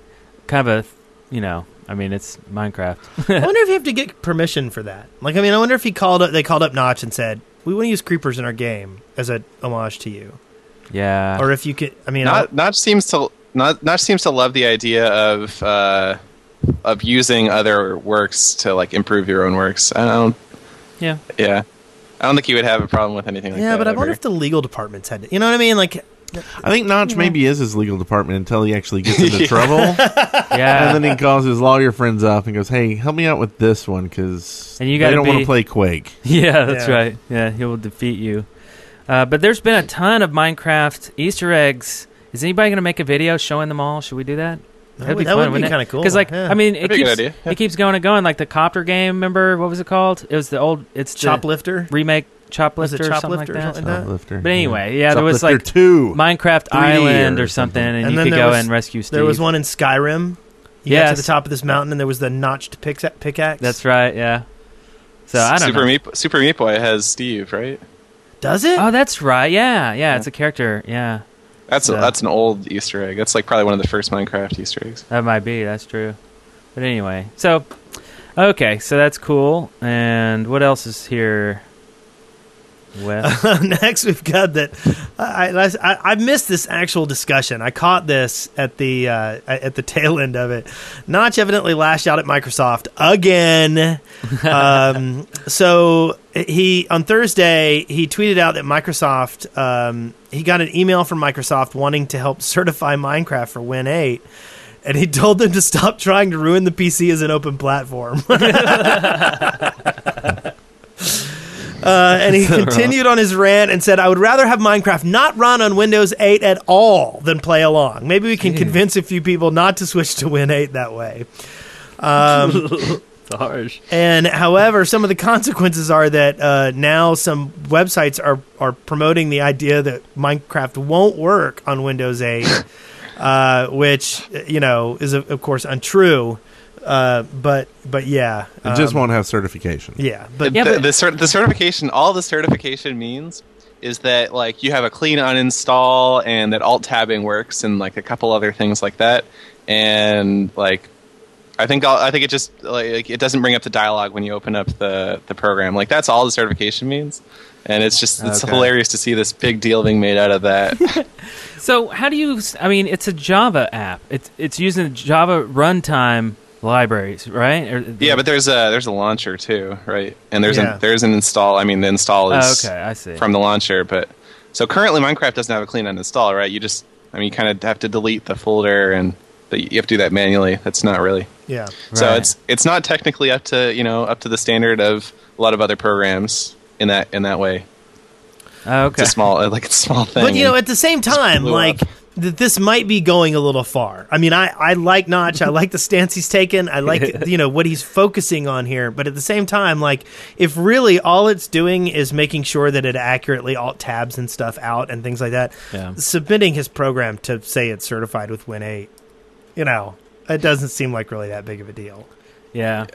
[0.47, 2.97] kind of a, you know, I mean, it's Minecraft.
[3.29, 5.07] I wonder if you have to get permission for that.
[5.21, 7.41] Like, I mean, I wonder if he called up, they called up Notch and said,
[7.63, 10.39] "We want to use creepers in our game as a homage to you,"
[10.93, 11.37] yeah.
[11.41, 11.93] or if you could.
[12.07, 16.17] I mean, Not Notch seems to not Notch seems to love the idea of uh,
[16.85, 19.91] of using other works to like improve your own works.
[19.95, 20.35] I don't.
[20.99, 21.17] yeah.
[21.37, 21.63] Yeah,
[22.21, 23.77] I don't think you would have a problem with anything like yeah, that.
[23.79, 25.75] but I wonder if the legal departments had, to, you know what I mean?
[25.75, 26.05] Like,
[26.63, 29.45] I think Notch maybe is his legal department until he actually gets into Yeah.
[29.47, 30.87] trouble, Yeah.
[30.95, 33.57] and then he calls his lawyer friends up and goes, "Hey, help me out with
[33.59, 36.93] this one because And you they gotta don't want to play Quake." Yeah, that's Yeah.
[36.95, 37.17] right.
[37.29, 38.45] Yeah, he will defeat you.
[39.07, 42.07] Uh, but there's been a ton of Minecraft Easter eggs.
[42.31, 44.01] Is anybody going to make a video showing them all?
[44.01, 44.59] Should we do that?
[44.99, 46.01] that would, that would be kind of cool.
[46.01, 46.49] Because like, yeah.
[46.49, 47.51] I mean, it That'd be a keeps good yeah.
[47.51, 48.23] it keeps going and going.
[48.23, 49.15] Like the copter game.
[49.15, 50.25] Remember what was it called?
[50.29, 50.85] It was the old.
[50.93, 51.87] It's the Choplifter.
[51.91, 53.63] remake Choplifter Was it or something Choplifter like or that.
[53.75, 54.03] something like that?
[54.03, 56.13] Uplifter, But anyway, yeah, there was like two.
[56.15, 57.95] Minecraft 3D Island or or something, something.
[57.95, 59.17] and, And you could go was- and rescue Steve.
[59.17, 60.37] There was one in Skyrim.
[60.83, 63.59] You got to the top of this mountain, and there was the notched pickaxe.
[63.61, 64.13] That's right.
[64.13, 64.43] Yeah.
[65.25, 65.85] So I don't Super know.
[65.85, 67.79] Meat Super Meat Boy has Steve, right?
[68.43, 68.77] Does it?
[68.77, 69.49] Oh, that's right.
[69.51, 70.83] Yeah, yeah, it's a character.
[70.85, 71.21] Yeah,
[71.67, 72.01] That's a, Yeah.
[72.01, 73.15] that's an old Easter egg.
[73.17, 75.03] That's like probably one of the first Minecraft Easter eggs.
[75.03, 75.63] that might be.
[75.63, 76.15] That's true.
[76.75, 77.63] But anyway, so
[78.37, 79.71] okay, so that's cool.
[79.81, 81.61] And what else is here?
[83.01, 83.61] Wes?
[83.61, 84.71] Next, we've got that.
[85.17, 85.49] I,
[85.81, 87.61] I I missed this actual discussion.
[87.61, 90.67] I caught this at the uh, at the tail end of it.
[91.07, 93.99] Notch evidently lashed out at Microsoft again.
[94.43, 101.03] um, so he on Thursday he tweeted out that Microsoft um, he got an email
[101.03, 104.21] from Microsoft wanting to help certify Minecraft for Win eight.
[104.85, 108.21] And he told them to stop trying to ruin the PC as an open platform.
[111.83, 115.35] Uh, and he continued on his rant and said, I would rather have Minecraft not
[115.37, 118.07] run on Windows 8 at all than play along.
[118.07, 121.25] Maybe we can convince a few people not to switch to Win 8 that way.
[121.99, 122.69] Um,
[123.31, 123.79] Harsh.
[123.89, 129.29] and however, some of the consequences are that uh, now some websites are, are promoting
[129.29, 132.45] the idea that Minecraft won't work on Windows 8,
[133.17, 136.37] uh, which, you know, is, of of course, untrue.
[136.85, 138.47] Uh, but, but yeah.
[138.65, 139.95] It just um, won't have certification.
[139.97, 140.27] Yeah.
[140.37, 143.41] But Yeah, the, but- the, cert- the certification, all the certification means
[143.81, 147.97] is that like you have a clean uninstall and that alt tabbing works and like
[147.97, 149.25] a couple other things like that.
[149.67, 150.87] And like,
[151.59, 154.23] I think I'll, I think it just like it doesn't bring up the dialogue when
[154.23, 155.75] you open up the the program.
[155.75, 157.21] Like that's all the certification means.
[157.65, 158.53] And it's just it's Okay.
[158.53, 161.07] hilarious to see this big deal being made out of that.
[161.57, 162.41] So how do you?
[162.59, 164.01] I mean, it's a Java app.
[164.09, 167.71] It's it's using Java runtime libraries, right?
[167.71, 170.15] Or, yeah, but there's a there's a launcher too, right?
[170.31, 170.75] And there's Yeah.
[170.75, 171.57] an there's an install.
[171.57, 173.15] I mean, the install Oh, is okay, I see.
[173.17, 173.83] from the launcher.
[173.83, 174.09] But
[174.53, 176.49] so currently, Minecraft doesn't have a clean uninstall, right?
[176.49, 179.13] You just, I mean, you kind of have to delete the folder, and
[179.49, 180.55] the, you have to do that manually.
[180.63, 181.27] That's not really.
[181.47, 181.67] yeah.
[181.93, 182.17] So Right.
[182.17, 185.53] it's it's not technically up to you know up to the standard of a lot
[185.53, 187.65] of other programs in that in that way.
[188.65, 189.01] Oh, okay.
[189.01, 190.23] It's a small like it's a small thing.
[190.23, 191.87] But you know, at the same time, like up.
[192.19, 194.07] Th- this might be going a little far.
[194.11, 195.41] I mean, I, I like Notch.
[195.41, 196.69] I like the stance he's taken.
[196.69, 198.91] I like you know what he's focusing on here.
[198.91, 200.03] But at the same time, like
[200.37, 204.57] if really all it's doing is making sure that it accurately alt tabs and stuff
[204.59, 205.93] out and things like that, Yeah.
[205.95, 208.89] submitting his program to say it's certified with Win eight,
[209.55, 209.95] you know,
[210.29, 212.07] it doesn't seem like really that big of a deal.
[212.53, 212.85] Yeah.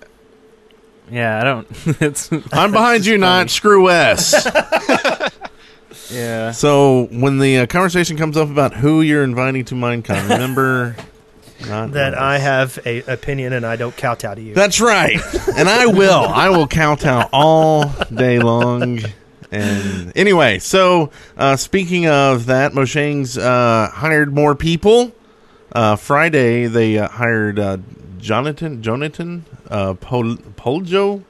[1.10, 1.66] Yeah, I don't.
[2.02, 4.46] it's I'm behind you, not screw Wes.
[6.10, 6.52] Yeah.
[6.52, 10.96] so when the uh, conversation comes up about who you're inviting to Minecon, remember
[11.68, 12.20] not That Wes.
[12.20, 14.54] I have a opinion and I don't kowtow to you.
[14.54, 15.20] That's right,
[15.56, 16.24] and I will.
[16.24, 19.00] I will kowtow all day long.
[19.50, 25.12] And anyway, so uh, speaking of that, Mojang's uh, hired more people.
[25.72, 27.78] Uh, Friday they uh, hired uh,
[28.18, 31.24] Jonathan Jonathan uh, Pol- Poljo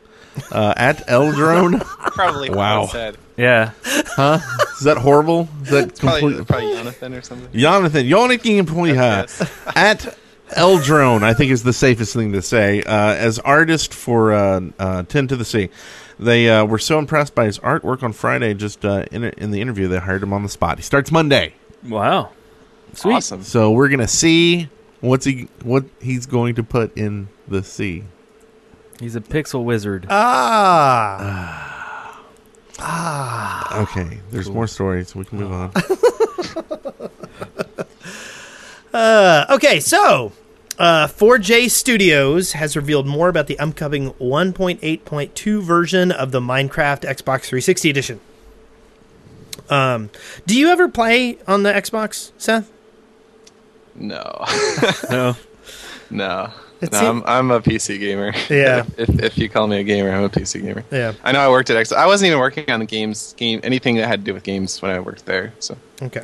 [0.53, 1.81] uh, at Eldrone.
[2.15, 2.87] probably Wow.
[2.87, 3.17] said.
[3.37, 3.73] Yeah.
[3.85, 4.39] huh?
[4.79, 5.49] Is that horrible?
[5.63, 6.47] Is that Probably, complete?
[6.49, 7.53] probably Jonathan or something.
[7.61, 10.17] Jonathan, Jonathan Poiha at
[10.51, 12.83] Eldrone, I think is the safest thing to say.
[12.83, 15.71] Uh, as artist for uh, uh, 0x10c,
[16.19, 18.55] they uh, were so impressed by his artwork on Friday.
[18.55, 20.79] Just uh, in in the interview, they hired him on the spot.
[20.79, 21.55] He starts Monday,
[21.87, 22.31] Wow.
[22.95, 23.13] Sweet.
[23.17, 23.43] Awesome.
[23.43, 24.69] so we're gonna see
[25.01, 28.03] what's he what he's going to put in the sea.
[29.01, 30.07] He's a pixel wizard.
[30.11, 31.45] ah.
[32.81, 33.83] Ah.
[33.83, 35.15] Okay, there's more stories.
[35.15, 35.73] We can move on.
[38.93, 40.33] Uh, okay, so
[40.79, 47.43] uh, 4J Studios has revealed more about the upcoming 1.8.2 version of the Minecraft Xbox
[47.45, 48.21] 360 edition.
[49.69, 50.09] Um,
[50.47, 52.73] do you ever play on the Xbox, Seth?
[53.95, 54.45] No,
[55.11, 55.37] no.
[56.11, 56.51] no.
[56.81, 58.33] It No, I'm, I'm a PC gamer.
[58.49, 58.85] Yeah.
[58.97, 60.85] if, if you call me a gamer, I'm a PC gamer.
[60.91, 61.13] yeah.
[61.25, 61.93] I know I worked at X.
[61.93, 64.81] I wasn't even working on the games, game, anything that had to do with games
[64.81, 65.53] when I worked there.
[65.59, 66.23] So Okay.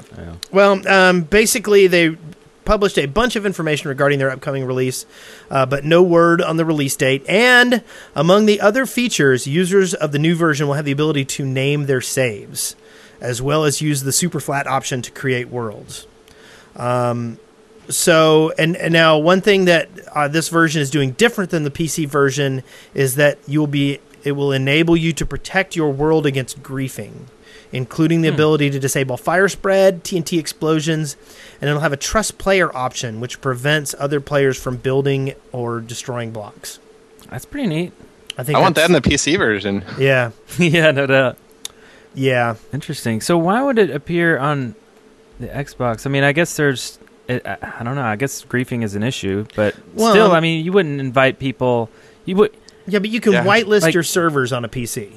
[0.52, 2.16] Well, um, basically, they
[2.64, 5.05] published a bunch of information regarding their upcoming release,
[5.50, 7.24] uh, but no word on the release date.
[7.28, 7.82] And
[8.14, 11.86] among the other features, users of the new version will have the ability to name
[11.86, 12.76] their saves,
[13.20, 16.07] as well as use the super flat option to create worlds.
[16.76, 17.38] Um,
[17.89, 21.70] so, and, and now one thing that uh, this version is doing different than the
[21.70, 22.62] PC version
[22.95, 27.26] is that you'll be it will enable you to protect your world against griefing,
[27.72, 31.16] including the ability to disable fire spread, TNT explosions,
[31.61, 36.30] and it'll have a trust player option which prevents other players from building or destroying
[36.30, 36.78] blocks.
[37.30, 37.93] That's pretty neat.
[38.37, 39.85] I think I want that in the PC version.
[39.99, 41.37] yeah, yeah, no doubt.
[42.14, 42.57] yeah.
[42.72, 43.20] Interesting.
[43.20, 44.74] So why would it appear on
[45.39, 46.07] the Xbox?
[46.07, 46.99] I mean, I guess there's.
[47.29, 48.03] It, I I don't know.
[48.03, 51.39] I guess griefing is an issue, but Well, still, um, I mean, you wouldn't invite
[51.39, 51.89] people.
[52.25, 52.53] You would
[52.87, 53.45] Yeah, but you can Yeah.
[53.45, 55.12] whitelist Like- your servers on a PC.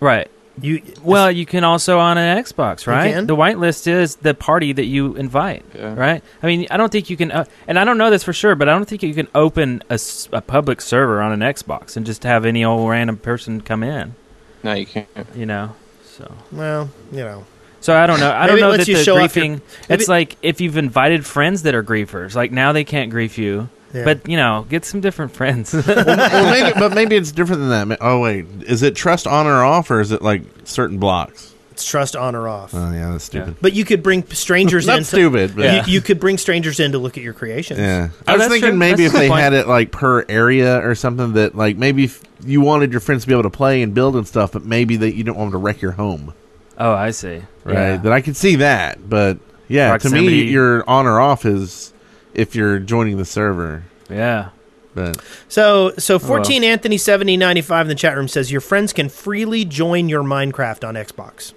[0.00, 0.28] right.
[0.60, 3.26] You Well, you can also on an Xbox, right?
[3.26, 5.94] The whitelist is the party that you invite, Yeah.
[5.94, 6.22] right?
[6.42, 8.54] I mean, I don't think you can, uh, and I don't know this for sure,
[8.54, 12.24] but I don't think you can open a public server on an Xbox and just
[12.24, 14.14] have any old random person come in,
[14.62, 15.06] No, you can't.
[15.34, 15.70] you know.
[16.04, 17.44] So, well, you know.
[17.82, 18.32] So I don't know.
[18.32, 19.60] I don't know that you the show off your-
[19.90, 23.68] it's like if you've invited friends that are griefers, like now they can't grief you.
[23.92, 24.04] Yeah.
[24.04, 25.74] But you know, get some different friends.
[25.86, 27.98] well, maybe, but maybe it's different than that.
[28.00, 31.50] Oh wait, is it trust on or off, or is it like certain blocks?
[31.72, 32.74] it's trust on or off.
[32.74, 33.56] Oh yeah, that's stupid.
[33.62, 34.94] but you could bring strangers in.
[34.96, 35.86] Not stupid, but Yeah.
[35.86, 37.80] You, you could bring strangers in to look at your creations.
[37.80, 38.78] Yeah, Oh, I was thinking true.
[38.78, 39.40] maybe That's if they point.
[39.40, 43.22] had it like per area or something that like maybe if you wanted your friends
[43.22, 45.50] to be able to play and build and stuff, but maybe that you don't want
[45.52, 46.34] them to wreck your home,
[46.78, 47.42] oh, I see.
[47.64, 47.74] right?
[47.74, 47.96] Yeah.
[47.98, 50.26] That I could see that, but yeah, to Proximity.
[50.26, 51.92] me, your on or off is
[52.34, 54.50] if you're joining the server, yeah.
[54.94, 59.64] but So, so 14 Anthony 7095 in the chat room says your friends can freely
[59.64, 61.52] join your Minecraft on Xbox.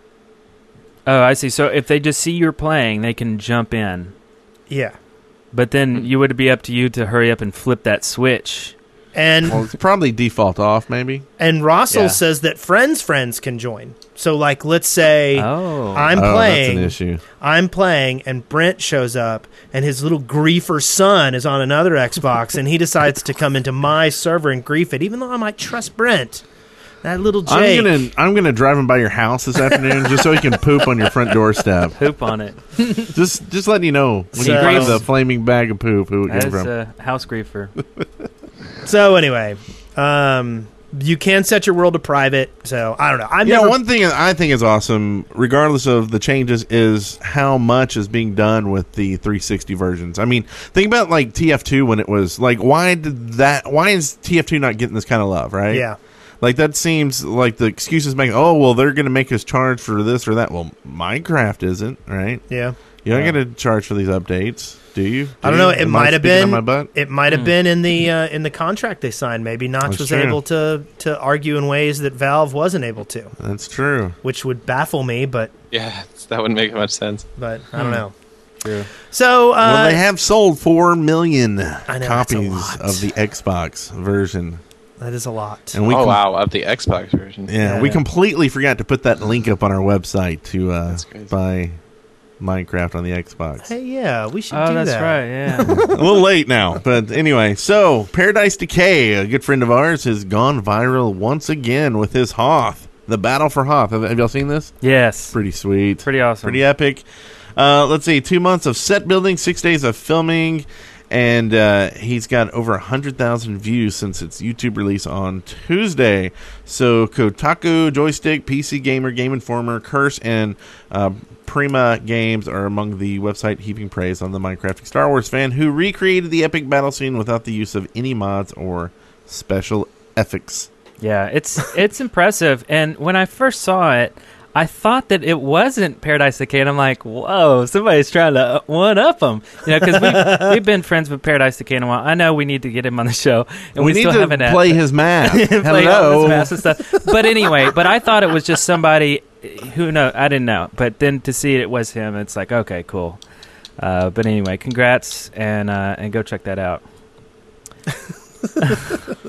[1.07, 1.49] Oh, I see.
[1.49, 4.13] So if they just see you're playing, they can jump in.
[4.67, 4.95] Yeah.
[5.53, 6.05] But then Hmm.
[6.05, 8.75] you would be up to you to hurry up and flip that switch.
[9.15, 11.21] And well, it's probably default off, maybe.
[11.39, 12.07] and Rossell Yeah.
[12.07, 13.95] says that friends friends can join.
[14.15, 17.17] So like let's say Oh, I'm oh, that's playing an issue.
[17.41, 22.57] I'm playing and Brent shows up and his little griefer son is on another Xbox
[22.57, 25.57] and he decides to come into my server and grief it even though I might
[25.57, 26.43] trust Brent.
[27.03, 27.77] That little Jake.
[27.79, 30.53] I'm gonna I'm gonna drive him by your house this afternoon just so he can
[30.57, 31.91] poop on your front doorstep.
[31.99, 32.55] poop on it.
[33.13, 36.27] Just just letting you know when you So- find the flaming bag of poop who
[36.27, 36.67] it came from.
[36.67, 37.69] a house griefer.
[38.85, 39.55] So anyway,
[39.95, 40.67] um
[40.97, 42.49] you can set your world to private.
[42.65, 43.27] So I don't know.
[43.29, 47.57] I've yeah, never one thing I think is awesome, regardless of the changes, is how
[47.57, 50.19] much is being done with the 360 versions.
[50.19, 53.69] I mean, think about like TF2 when it was like, why did that?
[53.69, 55.51] Why is TF2 not getting this kind of love?
[55.51, 55.75] Right?
[55.75, 55.97] Yeah.
[56.39, 58.31] Like that seems like the excuses make.
[58.31, 60.49] Oh well, they're going to make us charge for this or that.
[60.51, 62.41] Well, Minecraft isn't right.
[62.49, 62.75] Yeah.
[63.03, 63.31] You don't Yeah.
[63.33, 65.27] get to charge for these updates, do you?
[65.43, 65.69] I Do don't know.
[65.69, 65.81] you?
[65.83, 66.49] It might have been.
[66.49, 66.89] my butt.
[66.95, 69.43] It might have been in the uh, in the contract they signed.
[69.43, 70.17] Maybe Notch That's was true.
[70.23, 74.13] able to to argue in ways that Valve wasn't able to, That's true.
[74.23, 75.25] which would baffle me.
[75.25, 77.25] But Yeah, that wouldn't make much sense.
[77.37, 78.13] but I don't know.
[78.59, 78.83] True.
[79.11, 82.47] So uh, well, they have sold four million know, copies
[82.79, 84.57] of the Xbox version,
[84.97, 85.75] that is a lot.
[85.75, 87.45] and we oh com- wow, of the Xbox version.
[87.47, 87.81] yeah, Yeah.
[87.81, 90.97] we completely forgot to put that link up on our website to uh,
[91.29, 91.71] buy
[92.41, 93.67] Minecraft on the Xbox.
[93.69, 95.01] Hey, yeah, we should Oh, do that's that.
[95.01, 95.25] right.
[95.25, 95.61] Yeah.
[95.61, 97.55] a little late now, but anyway.
[97.55, 102.33] So, Paradise Decay, a good friend of ours, has gone viral once again with his
[102.33, 103.91] Hoth, the Battle for Hoth.
[103.91, 104.73] Have, have y'all seen this?
[104.81, 105.31] yes.
[105.31, 105.99] Pretty sweet.
[105.99, 106.47] Pretty awesome.
[106.47, 107.03] Pretty epic.
[107.57, 110.65] Uh, let's see, two months of set building, six days of filming,
[111.09, 116.31] and uh, he's got over 100,000 views since its YouTube release on Tuesday.
[116.65, 120.57] So, Kotaku, Joystiq, PC Gamer, Game Informer, Curse, and
[120.91, 121.11] uh,
[121.45, 125.71] Prima Games are among the website heaping praise on the Minecraft Star Wars fan who
[125.71, 128.91] recreated the epic battle scene without the use of any mods or
[129.25, 129.87] special
[130.17, 130.69] effects.
[130.99, 132.63] Yeah, it's it's impressive.
[132.69, 134.15] And when I first saw it,
[134.57, 138.97] I thought that it wasn't Paradise Decay, and I'm like, "Whoa, somebody's trying to one
[138.97, 141.99] up them." You know, because we've, we've been friends with Paradise Decay in a while.
[142.07, 144.13] I know we need to get him on the show, and we, we, need still
[144.13, 145.31] to haven't had- play his math.
[145.31, 146.21] play Hello.
[146.21, 147.05] this mass and stuff.
[147.05, 149.21] But anyway, but I thought it was just somebody
[149.75, 150.69] who know I didn't know.
[150.75, 153.19] But then to see it was him, it's like okay, cool.
[153.79, 156.83] Uh, but anyway, congrats and uh, and go check that out.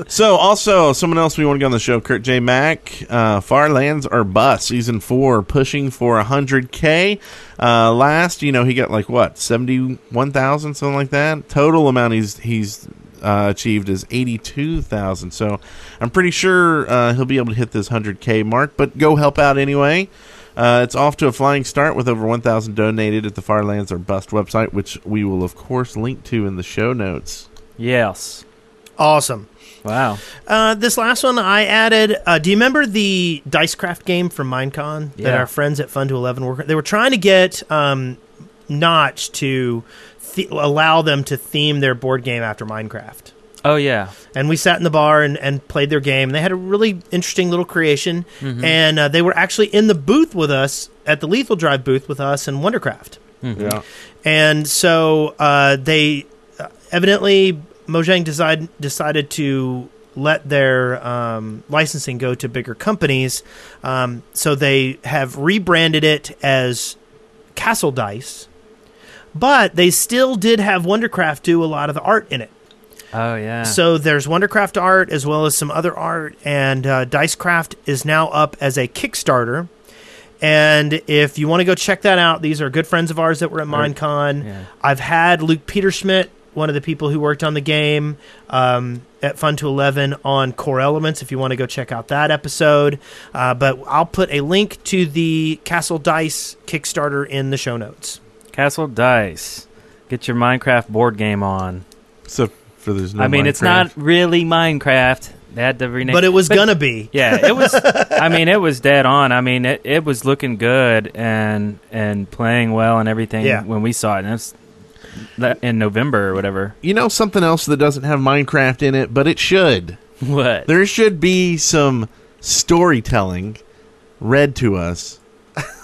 [0.09, 2.39] So, also, someone else we want to get on the show, Kurt J.
[2.39, 7.21] Mack, uh, Far Lands or Bust, season four, pushing for 100K.
[7.59, 11.49] Uh, last, you know, he got like what, 71,000, something like that?
[11.49, 12.89] Total amount he's he's
[13.21, 15.33] uh, achieved is 82,000.
[15.33, 15.59] So
[16.01, 19.39] I'm pretty sure uh, he'll be able to hit this 100K mark, but go help
[19.39, 20.09] out anyway.
[20.57, 23.93] Uh, it's off to a flying start with over 1,000 donated at the Far Lands
[23.93, 27.49] or Bust website, which we will, of course, link to in the show notes.
[27.77, 28.45] Yes.
[28.99, 29.49] Awesome.
[29.85, 30.19] Wow.
[30.47, 32.17] Uh, this last one I added.
[32.25, 36.17] Uh, do you remember the Dicecraft game from Minecon that our friends at Fun to
[36.17, 36.57] Eleven were?
[36.57, 38.17] They were trying to get um,
[38.69, 39.85] Notch to
[40.33, 43.33] th- allow them to theme their board game after Minecraft.
[43.67, 44.11] Oh yeah.
[44.35, 46.31] And we sat in the bar and, and played their game.
[46.31, 50.35] They had a really interesting little creation, and uh, they were actually in the booth
[50.35, 53.19] with us at the Lethal Drive booth with us and Wondercraft.
[53.43, 53.83] Yeah.
[54.25, 56.27] And so uh, they
[56.59, 63.43] uh, evidently Mojang decide, decided to let their um, licensing go to bigger companies.
[63.83, 66.97] Um, so they have rebranded it as
[67.55, 68.49] Castle Dice,
[69.35, 72.51] but they still did have Wondercraft do a lot of the art in it.
[73.13, 73.63] Oh yeah.
[73.63, 78.29] So there's Wondercraft art as well as some other art, and uh, Dicecraft is now
[78.29, 79.69] up as a Kickstarter.
[80.43, 83.41] And if you want to go check that out, these are good friends of ours
[83.41, 84.45] that were at Minecon.
[84.45, 84.65] yeah.
[84.83, 88.19] I've had Luke Peterschmidt, one of the people who worked on the game
[88.51, 91.23] um, at Fun to Eleven, on Core Elements.
[91.23, 92.99] If you want to go check out that episode,
[93.33, 98.21] uh, but I'll put a link to the Castle Dice Kickstarter in the show notes.
[98.53, 99.67] Castle Dice.
[100.11, 101.85] Get your Minecraft board game on.
[102.27, 102.51] So
[102.87, 103.65] for there's no I mean, it's Minecraft.
[103.65, 105.33] not really Minecraft.
[105.55, 107.09] They had to rename, But it was gonna be.
[107.13, 107.75] Yeah, it was.
[108.11, 109.33] I mean, it was dead on.
[109.33, 113.65] I mean, it, it was looking good and and playing well and everything Yeah.
[113.65, 114.25] when we saw it.
[114.25, 114.55] And it's
[115.39, 116.75] that- in November or whatever.
[116.83, 119.99] You know something else that doesn't have Minecraft in it, but it should.
[120.21, 120.67] What?
[120.67, 122.09] There should be some
[122.41, 123.57] storytelling
[124.21, 125.21] read to us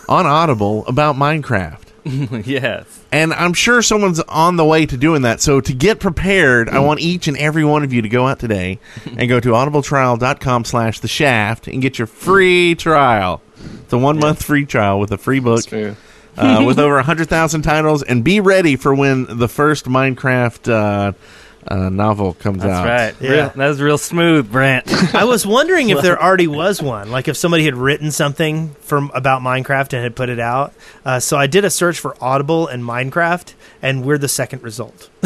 [0.09, 1.92] on Audible about Minecraft.
[2.45, 3.05] yes.
[3.13, 5.41] And I'm sure someone's on the way to doing that.
[5.41, 8.41] So to get prepared, I want each and every one of you to go out
[8.41, 8.81] today
[9.17, 13.41] and go to audibletrial.com slash the shaft and get your free trial.
[13.83, 18.03] It's a one month free trial with a free book uh, with over 100,000 titles.
[18.03, 21.13] And be ready for when the first Minecraft uh,
[21.69, 22.85] uh, novel comes That's out.
[22.85, 23.23] That's right.
[23.29, 23.31] Yeah.
[23.37, 24.85] Real, that was real smooth, Brent.
[25.15, 29.11] I was wondering if there already was one, like if somebody had written something from
[29.15, 30.73] about Minecraft and had put it out.
[31.05, 35.09] Uh, so I did a search for Audible and Minecraft, and we're the second result.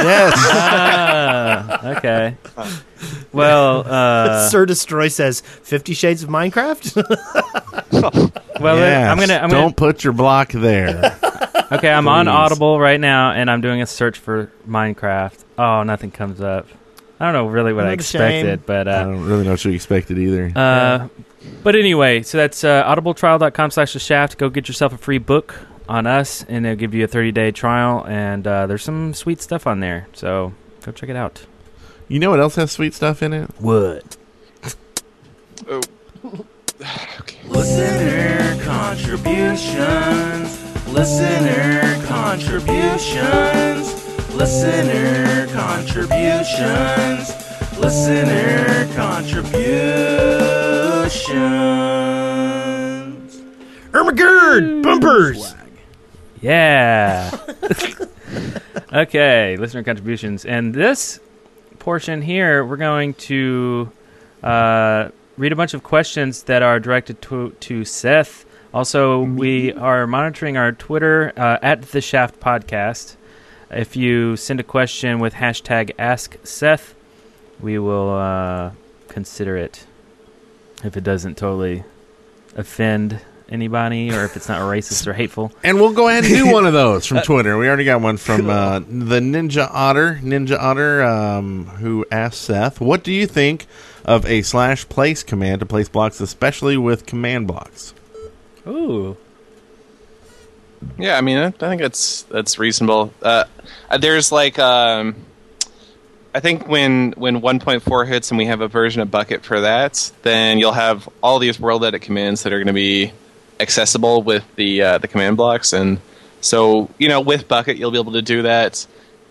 [0.00, 0.32] Yes.
[0.36, 2.36] ah, okay.
[3.32, 6.96] Well, uh, Sir Destroy says Fifty Shades of Minecraft.
[8.60, 9.10] well, Yes.
[9.10, 9.34] I'm gonna.
[9.34, 9.92] I'm Don't gonna.
[9.92, 11.16] put your block there.
[11.72, 15.38] Okay, I'm on Audible right now, and I'm doing a search for Minecraft.
[15.62, 16.66] Oh, nothing comes up.
[17.18, 18.22] I don't know really what I What shame.
[18.22, 20.50] expected, but I uh, don't really know what you expected either.
[20.56, 21.08] Uh,
[21.62, 24.38] But anyway, so that's uh, audibletrial.com slash the shaft.
[24.38, 25.54] Go get yourself a free book
[25.88, 28.06] on us, and they'll give you a 30 day trial.
[28.06, 30.06] And uh, there's some sweet stuff on there.
[30.14, 31.44] So go check it out.
[32.08, 33.50] you know what else has sweet stuff in it?
[33.58, 34.16] What?
[35.68, 35.80] oh
[37.46, 40.58] Listener contributions.
[40.88, 43.99] Listener contributions.
[44.34, 47.30] Listener contributions.
[47.78, 49.50] Listener contributions.
[53.92, 55.54] Ermagerd bumpers.
[56.40, 57.30] Yeah.
[58.92, 60.44] okay, listener contributions.
[60.44, 61.20] And this
[61.78, 63.90] portion here, we're going to
[64.42, 68.44] uh, read a bunch of questions that are directed to, to Seth.
[68.72, 73.16] Also, we are monitoring our Twitter uh, at the Shaft Podcast.
[73.70, 76.94] If you send a question with hashtag Ask Seth,
[77.60, 78.72] we will uh,
[79.08, 79.86] consider it.
[80.82, 81.84] If it doesn't totally
[82.56, 85.52] offend anybody, or if it's not racist or hateful.
[85.62, 87.58] And we'll go ahead and do one of those from Twitter.
[87.58, 90.20] We already got one from uh, the Ninja Otter.
[90.22, 93.66] Ninja Otter, um, who asked Seth, "What do you think
[94.04, 97.94] of a slash place command to place blocks, especially with command blocks?"
[98.66, 99.16] Ooh.
[100.98, 103.12] Yeah, I mean, I think that's that's reasonable.
[103.22, 103.44] Uh,
[103.98, 105.14] there's like, um,
[106.34, 110.10] I think when when 1.4 hits and we have a version of Bukkit for that,
[110.22, 113.12] then you'll have all these world edit commands that are going to be
[113.58, 116.00] accessible with the uh, the command blocks, and
[116.40, 118.86] so you know, with Bukkit, you'll be able to do that.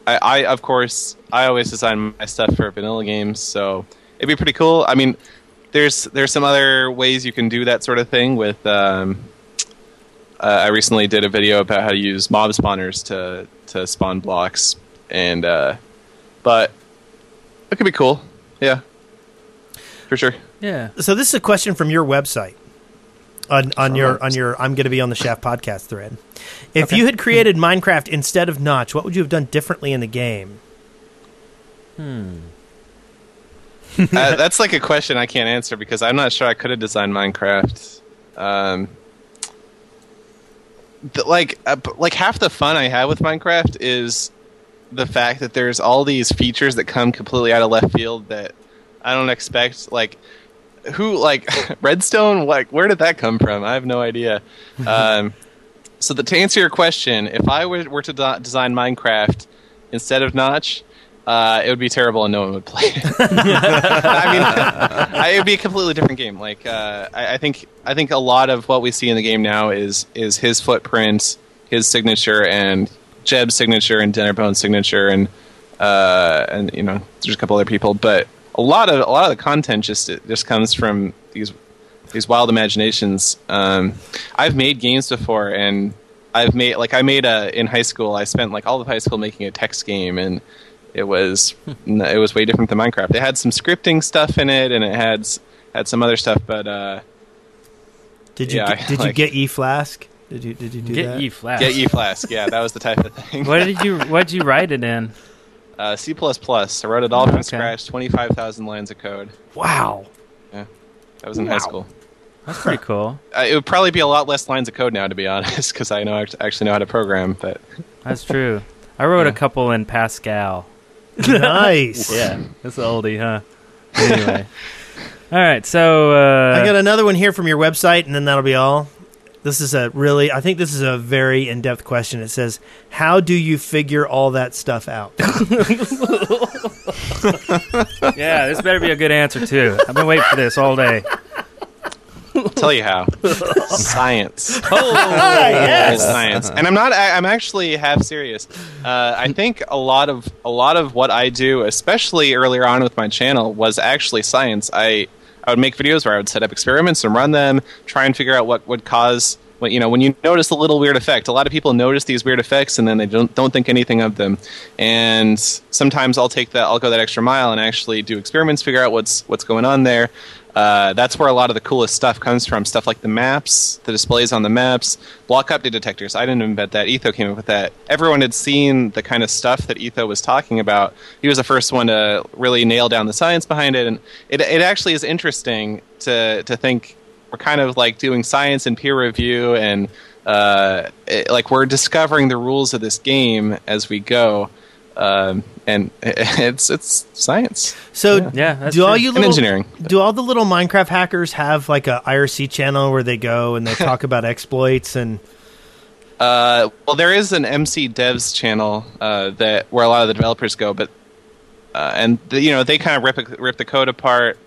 [0.06, 3.86] I, I of course, I always design my stuff for vanilla games, so
[4.18, 4.86] it'd be pretty cool.
[4.88, 5.18] I mean,
[5.72, 8.64] there's there's some other ways you can do that sort of thing with.
[8.68, 9.24] Um,
[10.48, 14.76] I recently did a video about how to use mob spawners to to spawn blocks,
[15.10, 15.76] and uh,
[16.44, 16.72] but
[17.72, 18.22] it could be cool.
[18.62, 18.82] Yeah,
[20.08, 20.36] for sure.
[20.62, 20.90] Yeah.
[20.98, 22.56] So this is a question from your website
[23.50, 26.18] on, on your on your I'm going to be on the Shaft podcast thread.
[26.74, 30.00] If you had created Minecraft instead of Notch, what would you have done differently in
[30.00, 30.60] the game?
[33.98, 36.80] uh, that's like a question I can't answer because I'm not sure I could have
[36.80, 38.02] designed Minecraft.
[38.38, 38.99] Um, the,
[41.26, 44.32] like, uh, like half the fun I have with Minecraft is
[44.91, 48.54] the fact that there's all these features that come completely out of left field that
[49.02, 49.91] I don't expect.
[49.91, 50.18] Like,
[50.93, 51.50] who like
[51.82, 52.45] Redstone?
[52.45, 53.64] Like, where did that come from?
[53.64, 54.41] I have no idea.
[54.88, 55.34] um,
[56.00, 59.47] so, the, to answer your question, if I were, were to de- design Minecraft
[59.91, 60.84] instead of Notch,
[61.30, 63.05] uh, it would be terrible and no one would play it.
[63.19, 64.41] I mean,
[65.21, 66.39] I, it would be a completely different game.
[66.39, 69.21] Like, uh, I, I think I think a lot of what we see in the
[69.21, 71.38] game now is is his footprint,
[71.69, 72.91] his signature, and
[73.25, 75.27] Jeb's signature, and Dinnerbone's signature, and
[75.80, 79.30] uh, and you know, there's a couple other people, but a lot of a lot
[79.30, 81.53] of the content just just comes from these
[82.11, 83.38] these wild imaginations.
[83.47, 83.93] Um,
[84.36, 85.93] I've made games before, and
[86.34, 88.15] I've made like I made a in high school.
[88.15, 90.41] I spent like all of high school making a text game, and
[90.94, 93.12] it was it was way different than Minecraft.
[93.16, 95.28] It had some scripting stuff in it, and it had
[95.74, 97.00] had some other stuff, but uh,
[98.36, 100.08] Did you Yeah, get, did you get E Flask?
[100.30, 101.22] Did you did you do Get that?
[101.22, 101.60] E flash.
[101.60, 102.30] get E Flask.
[102.30, 103.46] Yeah, that was the type of thing.
[103.46, 105.12] What did you What did you write it in?
[105.78, 106.84] Uh, C plus plus.
[106.84, 107.44] I wrote it all from Okay.
[107.44, 107.86] scratch.
[107.88, 109.30] Twenty five thousand lines of code.
[109.56, 110.06] Wow.
[110.54, 110.66] Yeah,
[111.22, 111.88] That was in high school.
[112.46, 113.20] That's pretty cool.
[113.36, 115.72] Uh, it would probably be a lot less lines of code now, to be honest,
[115.74, 117.38] because I know act- actually know how to program.
[117.40, 117.62] But
[118.04, 118.62] That's true.
[118.98, 120.66] I wrote a couple in Pascal.
[121.28, 122.13] Nice.
[122.13, 123.41] Yeah, that's an oldie, huh?
[123.95, 124.45] Anyway.
[125.32, 128.43] all right, so uh, I got another one here from your website, and then that'll
[128.43, 128.88] be all.
[129.41, 132.22] This is a really, I think this is a very in depth question.
[132.22, 132.59] It says,
[132.89, 135.13] How do you figure all that stuff out?
[138.17, 139.78] yeah, this better be a good answer too.
[139.88, 141.03] I've been waiting for this all day.
[142.60, 143.05] Tell you how.
[143.68, 144.60] science.
[144.72, 144.91] Oh,
[145.93, 146.93] It's science, and I'm not.
[146.93, 148.47] I, I'm actually half serious.
[148.84, 152.84] Uh, I think a lot of a lot of what I do, especially earlier on
[152.84, 154.70] with my channel, was actually science.
[154.74, 155.07] I
[155.43, 158.16] I would make videos where I would set up experiments and run them, try and
[158.16, 159.38] figure out what would cause.
[159.60, 162.05] What, you know, when you notice a little weird effect, a lot of people notice
[162.05, 164.38] these weird effects and then they don't don't think anything of them.
[164.78, 168.82] And sometimes I'll take that, I'll go that extra mile and actually do experiments, figure
[168.82, 170.10] out what's what's going on there.
[170.56, 172.66] Uh, that's where a lot of the coolest stuff comes from.
[172.66, 174.97] Stuff like the maps, the displays on the maps,
[175.28, 176.16] block update detectors.
[176.16, 176.88] I didn't invent that.
[176.88, 177.72] Etho came up with that.
[177.88, 180.93] Everyone had seen the kind of stuff that Etho was talking about.
[181.22, 184.41] He was the first one to really nail down the science behind it, and it,
[184.41, 186.95] it actually is interesting to to think
[187.32, 189.88] we're kind of like doing science and peer review, and
[190.26, 194.50] uh, it, like we're discovering the rules of this game as we go.
[195.00, 199.02] Um, and it's it's science So, Yeah, that's do all true.
[199.04, 199.66] you little engineering.
[199.82, 203.66] do all the little Minecraft hackers have like a IRC channel where they go and
[203.66, 205.20] they talk about exploits and
[206.20, 210.14] Uh, well, there is an MC Devs channel uh, that where a lot of the
[210.14, 210.89] developers go, but
[211.74, 214.38] uh, and the, you know they kind of rip rip the code apart.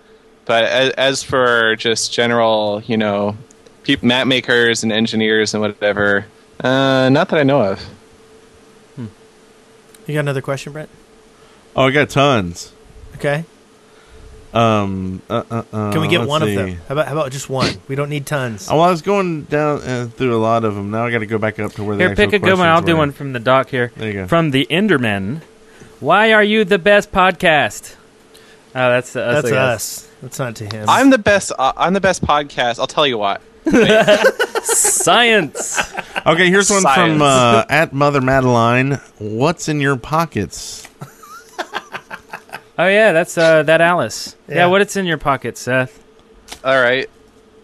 [0.45, 3.35] But as, as for just general, you know,
[3.83, 6.25] peop map makers and engineers and whatever,
[6.59, 7.79] uh, not that I know of.
[10.07, 10.89] You got another question, Brett?
[11.75, 12.71] Oh, I got tons.
[13.15, 13.45] Okay.
[14.53, 16.51] Um, uh, uh, uh, Can we get one see.
[16.51, 16.75] of them?
[16.87, 17.73] How about how about just one?
[17.87, 18.69] We don't need tons.
[18.69, 20.91] Oh, well, I was going down uh, through a lot of them.
[20.91, 22.59] Now I got to go back up to where the Here, actual pick a good
[22.59, 22.67] one.
[22.67, 23.91] I'll questions do one from the doc here.
[23.95, 24.27] There you go.
[24.27, 25.41] From the Enderman.
[25.99, 27.95] Why are you the best podcast?
[28.75, 30.09] Oh, that's that's, That's us.
[30.21, 30.85] That's not to him.
[30.87, 31.51] I'm the best.
[31.57, 32.77] Uh, I'm the best podcast.
[32.77, 33.41] I'll tell you what.
[34.63, 35.93] Science.
[36.25, 37.13] Okay, here's one Science.
[37.13, 38.99] from uh, at Mother Madeline.
[39.19, 40.87] What's in your pockets?
[42.77, 44.35] Oh yeah, that's uh, that Alice.
[44.47, 44.55] Yeah.
[44.55, 44.65] Yeah.
[44.67, 46.03] what it's in your pocket, Seth?
[46.63, 47.07] All right.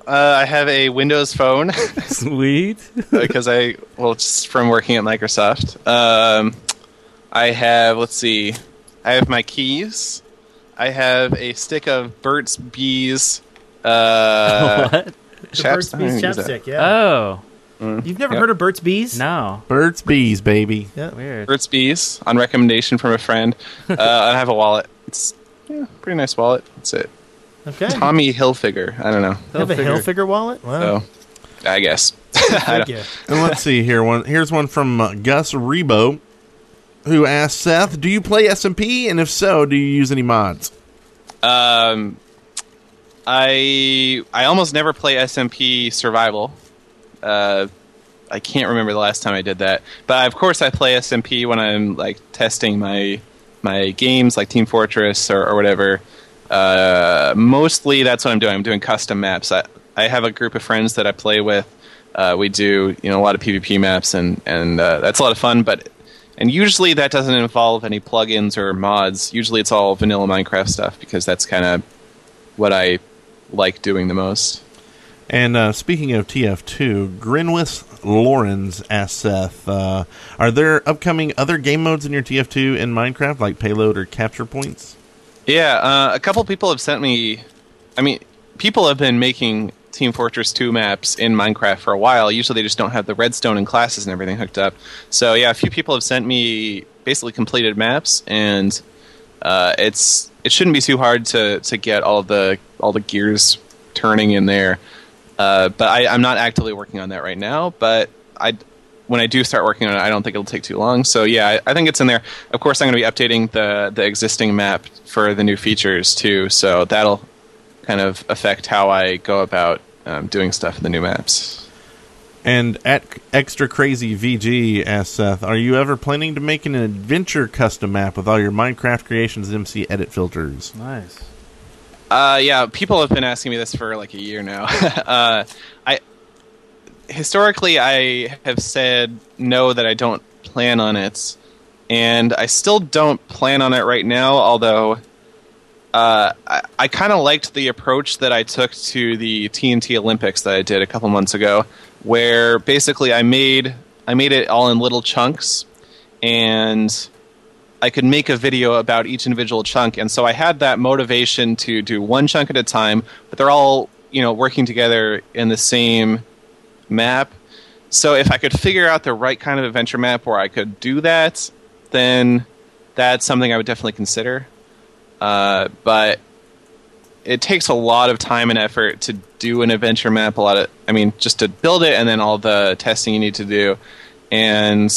[0.06, 1.72] Uh, I have a Windows phone.
[2.06, 2.78] Sweet.
[3.12, 5.86] because I well just from working at Microsoft.
[5.88, 6.54] Um,
[7.32, 8.54] I have let's see,
[9.04, 10.22] I have my keys.
[10.78, 13.42] I have a stick of Burt's Bees.
[13.84, 15.14] Uh, what?
[15.50, 16.46] The chaps- Burt's Bees use that.
[16.46, 16.66] chapstick.
[16.68, 16.86] Yeah.
[16.86, 17.42] Oh,
[17.82, 18.42] You've never Yep.
[18.42, 19.18] heard of Burt's Bees?
[19.18, 19.62] no.
[19.70, 20.90] Burt's Bees, baby.
[20.98, 21.12] Yeah.
[21.12, 21.48] Weird.
[21.48, 23.56] Burt's Bees on recommendation from a friend.
[23.90, 24.88] Uh, I have a wallet.
[25.08, 25.34] It's
[25.70, 26.64] yeah, pretty nice wallet.
[26.76, 27.10] That's it.
[27.68, 27.88] Okay.
[27.88, 29.00] Tommy Hilfiger.
[29.00, 29.38] I don't know.
[29.54, 30.02] You have a Hilfiger.
[30.02, 30.64] Hilfiger wallet?
[30.64, 31.00] Wow.
[31.00, 32.12] So I guess.
[32.36, 33.04] I Thank don't- you.
[33.30, 34.04] And let's see here.
[34.04, 36.20] One here's one from uh, Gus Rebo,
[37.06, 39.10] who asked Seth, "Do you play SMP?
[39.10, 40.72] And if so, do you use any mods?"
[41.42, 42.18] Um,
[43.32, 46.52] I I almost never play SMP Survival.
[47.22, 47.68] Uh,
[48.32, 51.46] I can't remember the last time I did that, but of course I play SMP
[51.46, 53.22] when I'm like testing my
[53.62, 56.02] my games like Team Fortress or, or whatever.
[56.50, 58.56] Uh, mostly that's what I'm doing.
[58.56, 59.52] I'm doing custom maps.
[59.52, 59.64] I
[59.96, 61.68] I have a group of friends that I play with.
[62.16, 65.24] Uh, we do you know a lot of PvP maps and and uh, that's a
[65.24, 65.62] lot of fun.
[65.62, 65.88] But
[66.40, 69.36] and usually that doesn't involve any plugins or mods.
[69.36, 71.84] Usually it's all vanilla Minecraft stuff because that's kind of
[72.56, 72.98] what I
[73.52, 74.64] like doing the most.
[75.30, 80.06] And uh, speaking of TF2, Grinwith Lawrence asks Seth, uh,
[80.40, 84.46] are there upcoming other game modes in your TF2 in Minecraft, like payload or capture
[84.46, 84.96] points?
[85.46, 87.44] Yeah, uh, a couple people have sent me.
[87.98, 88.20] I mean,
[88.58, 92.32] people have been making Team Fortress 2 maps in Minecraft for a while.
[92.32, 94.74] Usually they just don't have the redstone and classes and everything hooked up.
[95.10, 98.82] So, yeah, a few people have sent me basically completed maps, and
[99.42, 103.58] uh, it's it shouldn't be too hard to, to get all the all the gears
[103.94, 104.80] turning in there.
[105.38, 107.72] Uh, but I, I'm not actively working on that right now.
[107.80, 108.58] But I,
[109.08, 111.04] when I do start working on it, I don't think it'll take too long.
[111.04, 112.22] So yeah, I, I think it's in there.
[112.52, 116.16] Of course, I'm going to be updating the the existing map for the new features
[116.16, 116.50] too.
[116.50, 117.22] So that'll
[117.84, 121.69] kind of affect how I go about um, doing stuff in the new maps.
[122.44, 127.48] And at Extra Crazy VG asks Seth, are you ever planning to make an adventure
[127.48, 130.74] custom map with all your Minecraft Creations MC edit filters?
[130.76, 131.20] Nice.
[132.10, 134.64] Uh, yeah, people have been asking me this for like a year now.
[135.06, 135.44] uh,
[135.86, 136.00] I
[137.08, 141.38] historically I have said no that I don't plan on it,
[141.90, 144.38] and I still don't plan on it right now.
[144.38, 144.98] Although
[145.94, 150.42] uh, I, I kind of liked the approach that I took to the TNT Olympics
[150.44, 151.66] that I did a couple months ago,
[152.04, 153.76] where basically I made
[154.08, 155.66] I made it all in little chunks,
[156.24, 157.10] and
[157.82, 161.56] I could make a video about each individual chunk, and so I had that motivation
[161.58, 165.50] to do one chunk at a time, but they're all you know working together in
[165.50, 166.24] the same
[166.90, 167.32] map.
[167.90, 170.80] So if I could figure out the right kind of adventure map where I could
[170.80, 171.50] do that,
[171.92, 172.46] then
[172.96, 174.48] that's something I would definitely consider.
[175.20, 176.20] Uh, but
[177.26, 180.38] it takes a lot of time and effort to do an adventure map.
[180.38, 183.20] A lot of, I mean, just to build it and then all the testing you
[183.20, 183.78] need to do.
[184.32, 184.92] And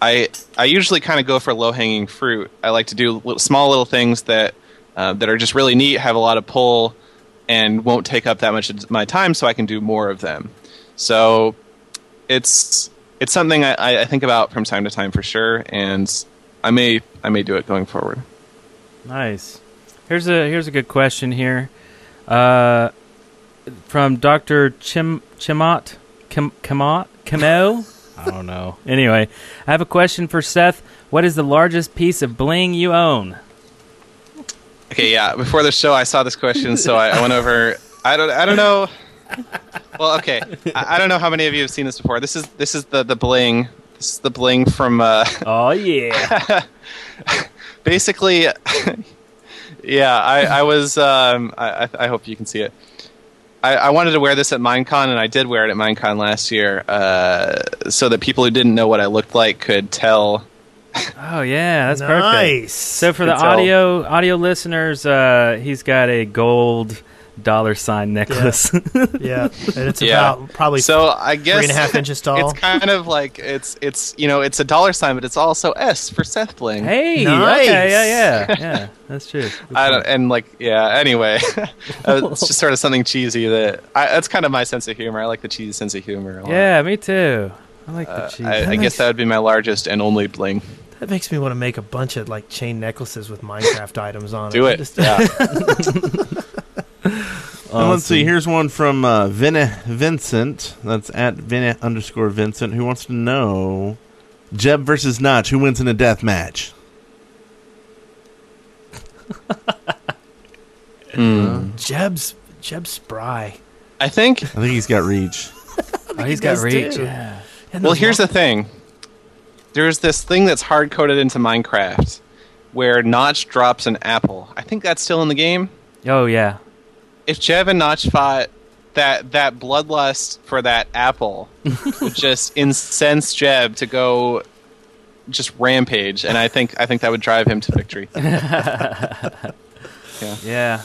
[0.00, 2.50] I I usually kind of go for low hanging fruit.
[2.62, 4.54] I like to do little, small little things that
[4.96, 6.94] uh, that are just really neat, have a lot of pull,
[7.48, 10.20] and won't take up that much of my time, so I can do more of
[10.20, 10.50] them.
[10.96, 11.54] So
[12.28, 16.24] it's it's something I, I think about from time to time for sure, and
[16.62, 18.20] I may I may do it going forward.
[19.04, 19.60] Nice.
[20.08, 21.68] Here's a here's a good question here,
[22.26, 22.90] uh,
[23.86, 25.96] from Doctor Chim Chimot
[26.30, 27.84] Kim Kimot Kimo.
[28.16, 28.78] I don't know.
[28.86, 29.28] Anyway,
[29.66, 30.82] I have a question for Seth.
[31.10, 33.36] What is the largest piece of bling you own?
[34.90, 35.36] Okay, yeah.
[35.36, 37.76] Before the show, I saw this question, so I, I went over.
[38.04, 38.30] I don't.
[38.30, 38.88] I don't know.
[40.00, 40.40] Well, okay.
[40.74, 42.18] I, I don't know how many of you have seen this before.
[42.18, 43.68] This is this is the the bling.
[43.98, 45.02] This is the bling from.
[45.02, 46.64] Uh, Oh yeah.
[47.84, 48.46] basically,
[49.88, 50.16] yeah.
[50.18, 50.96] I, I was.
[50.98, 52.72] Um, I, I- I hope you can see it.
[53.62, 56.16] I, I wanted to wear this at Minecon, and I did wear it at Minecon
[56.16, 57.56] last year, uh,
[57.90, 60.46] so that people who didn't know what I looked like could tell.
[61.20, 62.70] Oh yeah, that's perfect.
[62.70, 63.44] So for the tell.
[63.46, 67.02] audio audio listeners, uh, he's got a gold
[67.42, 68.70] dollar sign necklace.
[69.20, 69.44] yeah,
[69.76, 70.32] and it's Yeah.
[70.34, 72.50] about probably So I guess three and a half inches tall.
[72.50, 75.72] It's kind of like it's it's you know it's a dollar sign, but it's also
[75.72, 76.84] S for Seth Bling.
[76.84, 77.66] hey, Nice.
[77.68, 78.88] okay, yeah, yeah, yeah.
[79.08, 79.48] That's true.
[79.74, 80.88] I don't, and like yeah.
[80.98, 84.86] Anyway, uh, it's just sort of something cheesy that I, that's kind of my sense
[84.88, 85.20] of humor.
[85.20, 86.40] I like the cheesy sense of humor.
[86.40, 86.50] A lot.
[86.50, 87.50] Yeah, me too.
[87.86, 88.46] I like the Uh, cheese.
[88.46, 90.60] I, I makes- guess that would be my largest and only bling.
[91.00, 94.34] that makes me want to make a bunch of like chain necklaces with Minecraft items
[94.34, 94.74] on Do it.
[94.74, 94.76] it.
[94.76, 96.42] Just- Yeah.
[97.70, 98.24] And let's see.
[98.24, 100.74] Here's one from uh, Vinny Vincent.
[100.82, 103.98] That's at Vinny underscore Vincent, who wants to know
[104.54, 105.50] Jeb versus Notch.
[105.50, 106.72] Who wins in a death match?
[111.76, 113.58] Jeb's Jeb's spry.
[114.00, 114.44] I think.
[114.44, 115.50] I think he's got reach.
[116.18, 116.96] oh, he's he got reach.
[116.96, 117.40] Yeah.
[117.80, 118.66] Well, here's lo- the thing.
[119.74, 122.20] There's this thing that's hard coded into Minecraft,
[122.72, 124.48] where Notch drops an apple.
[124.56, 125.68] I think that's still in the game.
[126.06, 126.56] Oh yeah.
[127.28, 128.48] If Jeb and Notch fought,
[128.94, 131.48] that that bloodlust for that apple
[132.00, 134.42] would just incense Jeb to go
[135.28, 138.08] just rampage, and I think I think that would drive him to victory.
[140.42, 140.82] Yeah,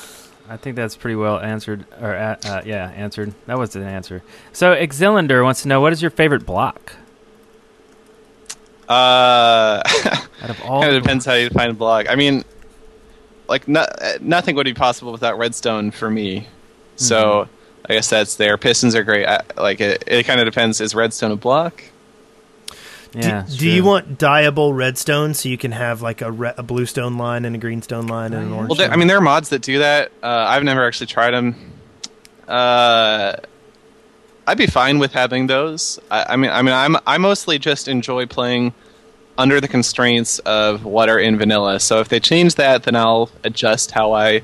[0.48, 1.86] I think that's pretty well answered.
[2.00, 3.34] Or uh, uh, yeah, answered.
[3.48, 4.22] That was an answer.
[4.52, 6.94] So Exilander wants to know what is your favorite block
[8.88, 9.82] Uh,
[10.42, 10.82] out of all.
[10.84, 12.06] kind of depends how you define a blog.
[12.08, 12.44] I mean,
[13.48, 16.48] like no, uh, nothing would be possible without redstone for me.
[16.96, 17.48] So
[17.90, 18.58] I guess that's there.
[18.58, 19.26] Pistons are great.
[19.26, 20.80] I, like it, it kind of depends.
[20.80, 21.84] Is redstone a block?
[23.14, 23.46] Yeah.
[23.48, 26.88] do, do you want dyeable redstone so you can have like a, re- a blue
[26.88, 28.70] stone line and a green stone line and an orange?
[28.70, 30.12] Well, there, I mean, there are mods that do that.
[30.24, 31.56] Uh, I've never actually tried them.
[32.48, 33.36] Uh,
[34.48, 36.00] I'd be fine with having those.
[36.10, 38.74] I, I mean, I mean, I'm I mostly just enjoy playing
[39.38, 41.80] under the constraints of what are in vanilla.
[41.80, 44.44] So if they change that, then I'll adjust how I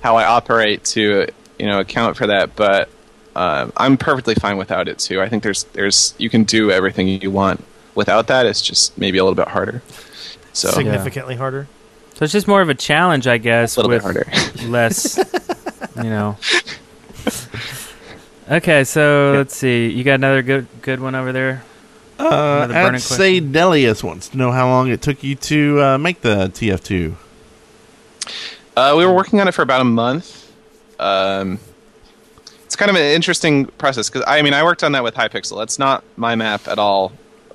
[0.00, 1.26] how I operate to
[1.58, 2.56] you know account for that.
[2.56, 2.88] But
[3.34, 5.20] uh, I'm perfectly fine without it too.
[5.20, 7.64] I think there's there's you can do everything you want
[7.94, 8.46] without that.
[8.46, 9.82] It's just maybe a little bit harder.
[10.52, 11.68] So Significantly harder.
[12.14, 14.66] So it's just more of a challenge, I guess, a little with bit harder.
[14.68, 15.18] less,
[15.96, 16.36] you know.
[18.50, 19.90] Okay, so let's see.
[19.90, 21.62] You got another good good one over there.
[22.18, 25.98] Uh, Another at say Delius wants to know how long it took you to uh,
[25.98, 27.14] make the TF2.
[28.76, 30.52] Uh, we were working on it for about a month.
[30.98, 31.60] Um,
[32.64, 35.62] it's kind of an interesting process because I mean I worked on that with Hypixel.
[35.62, 37.12] It's not my map at all.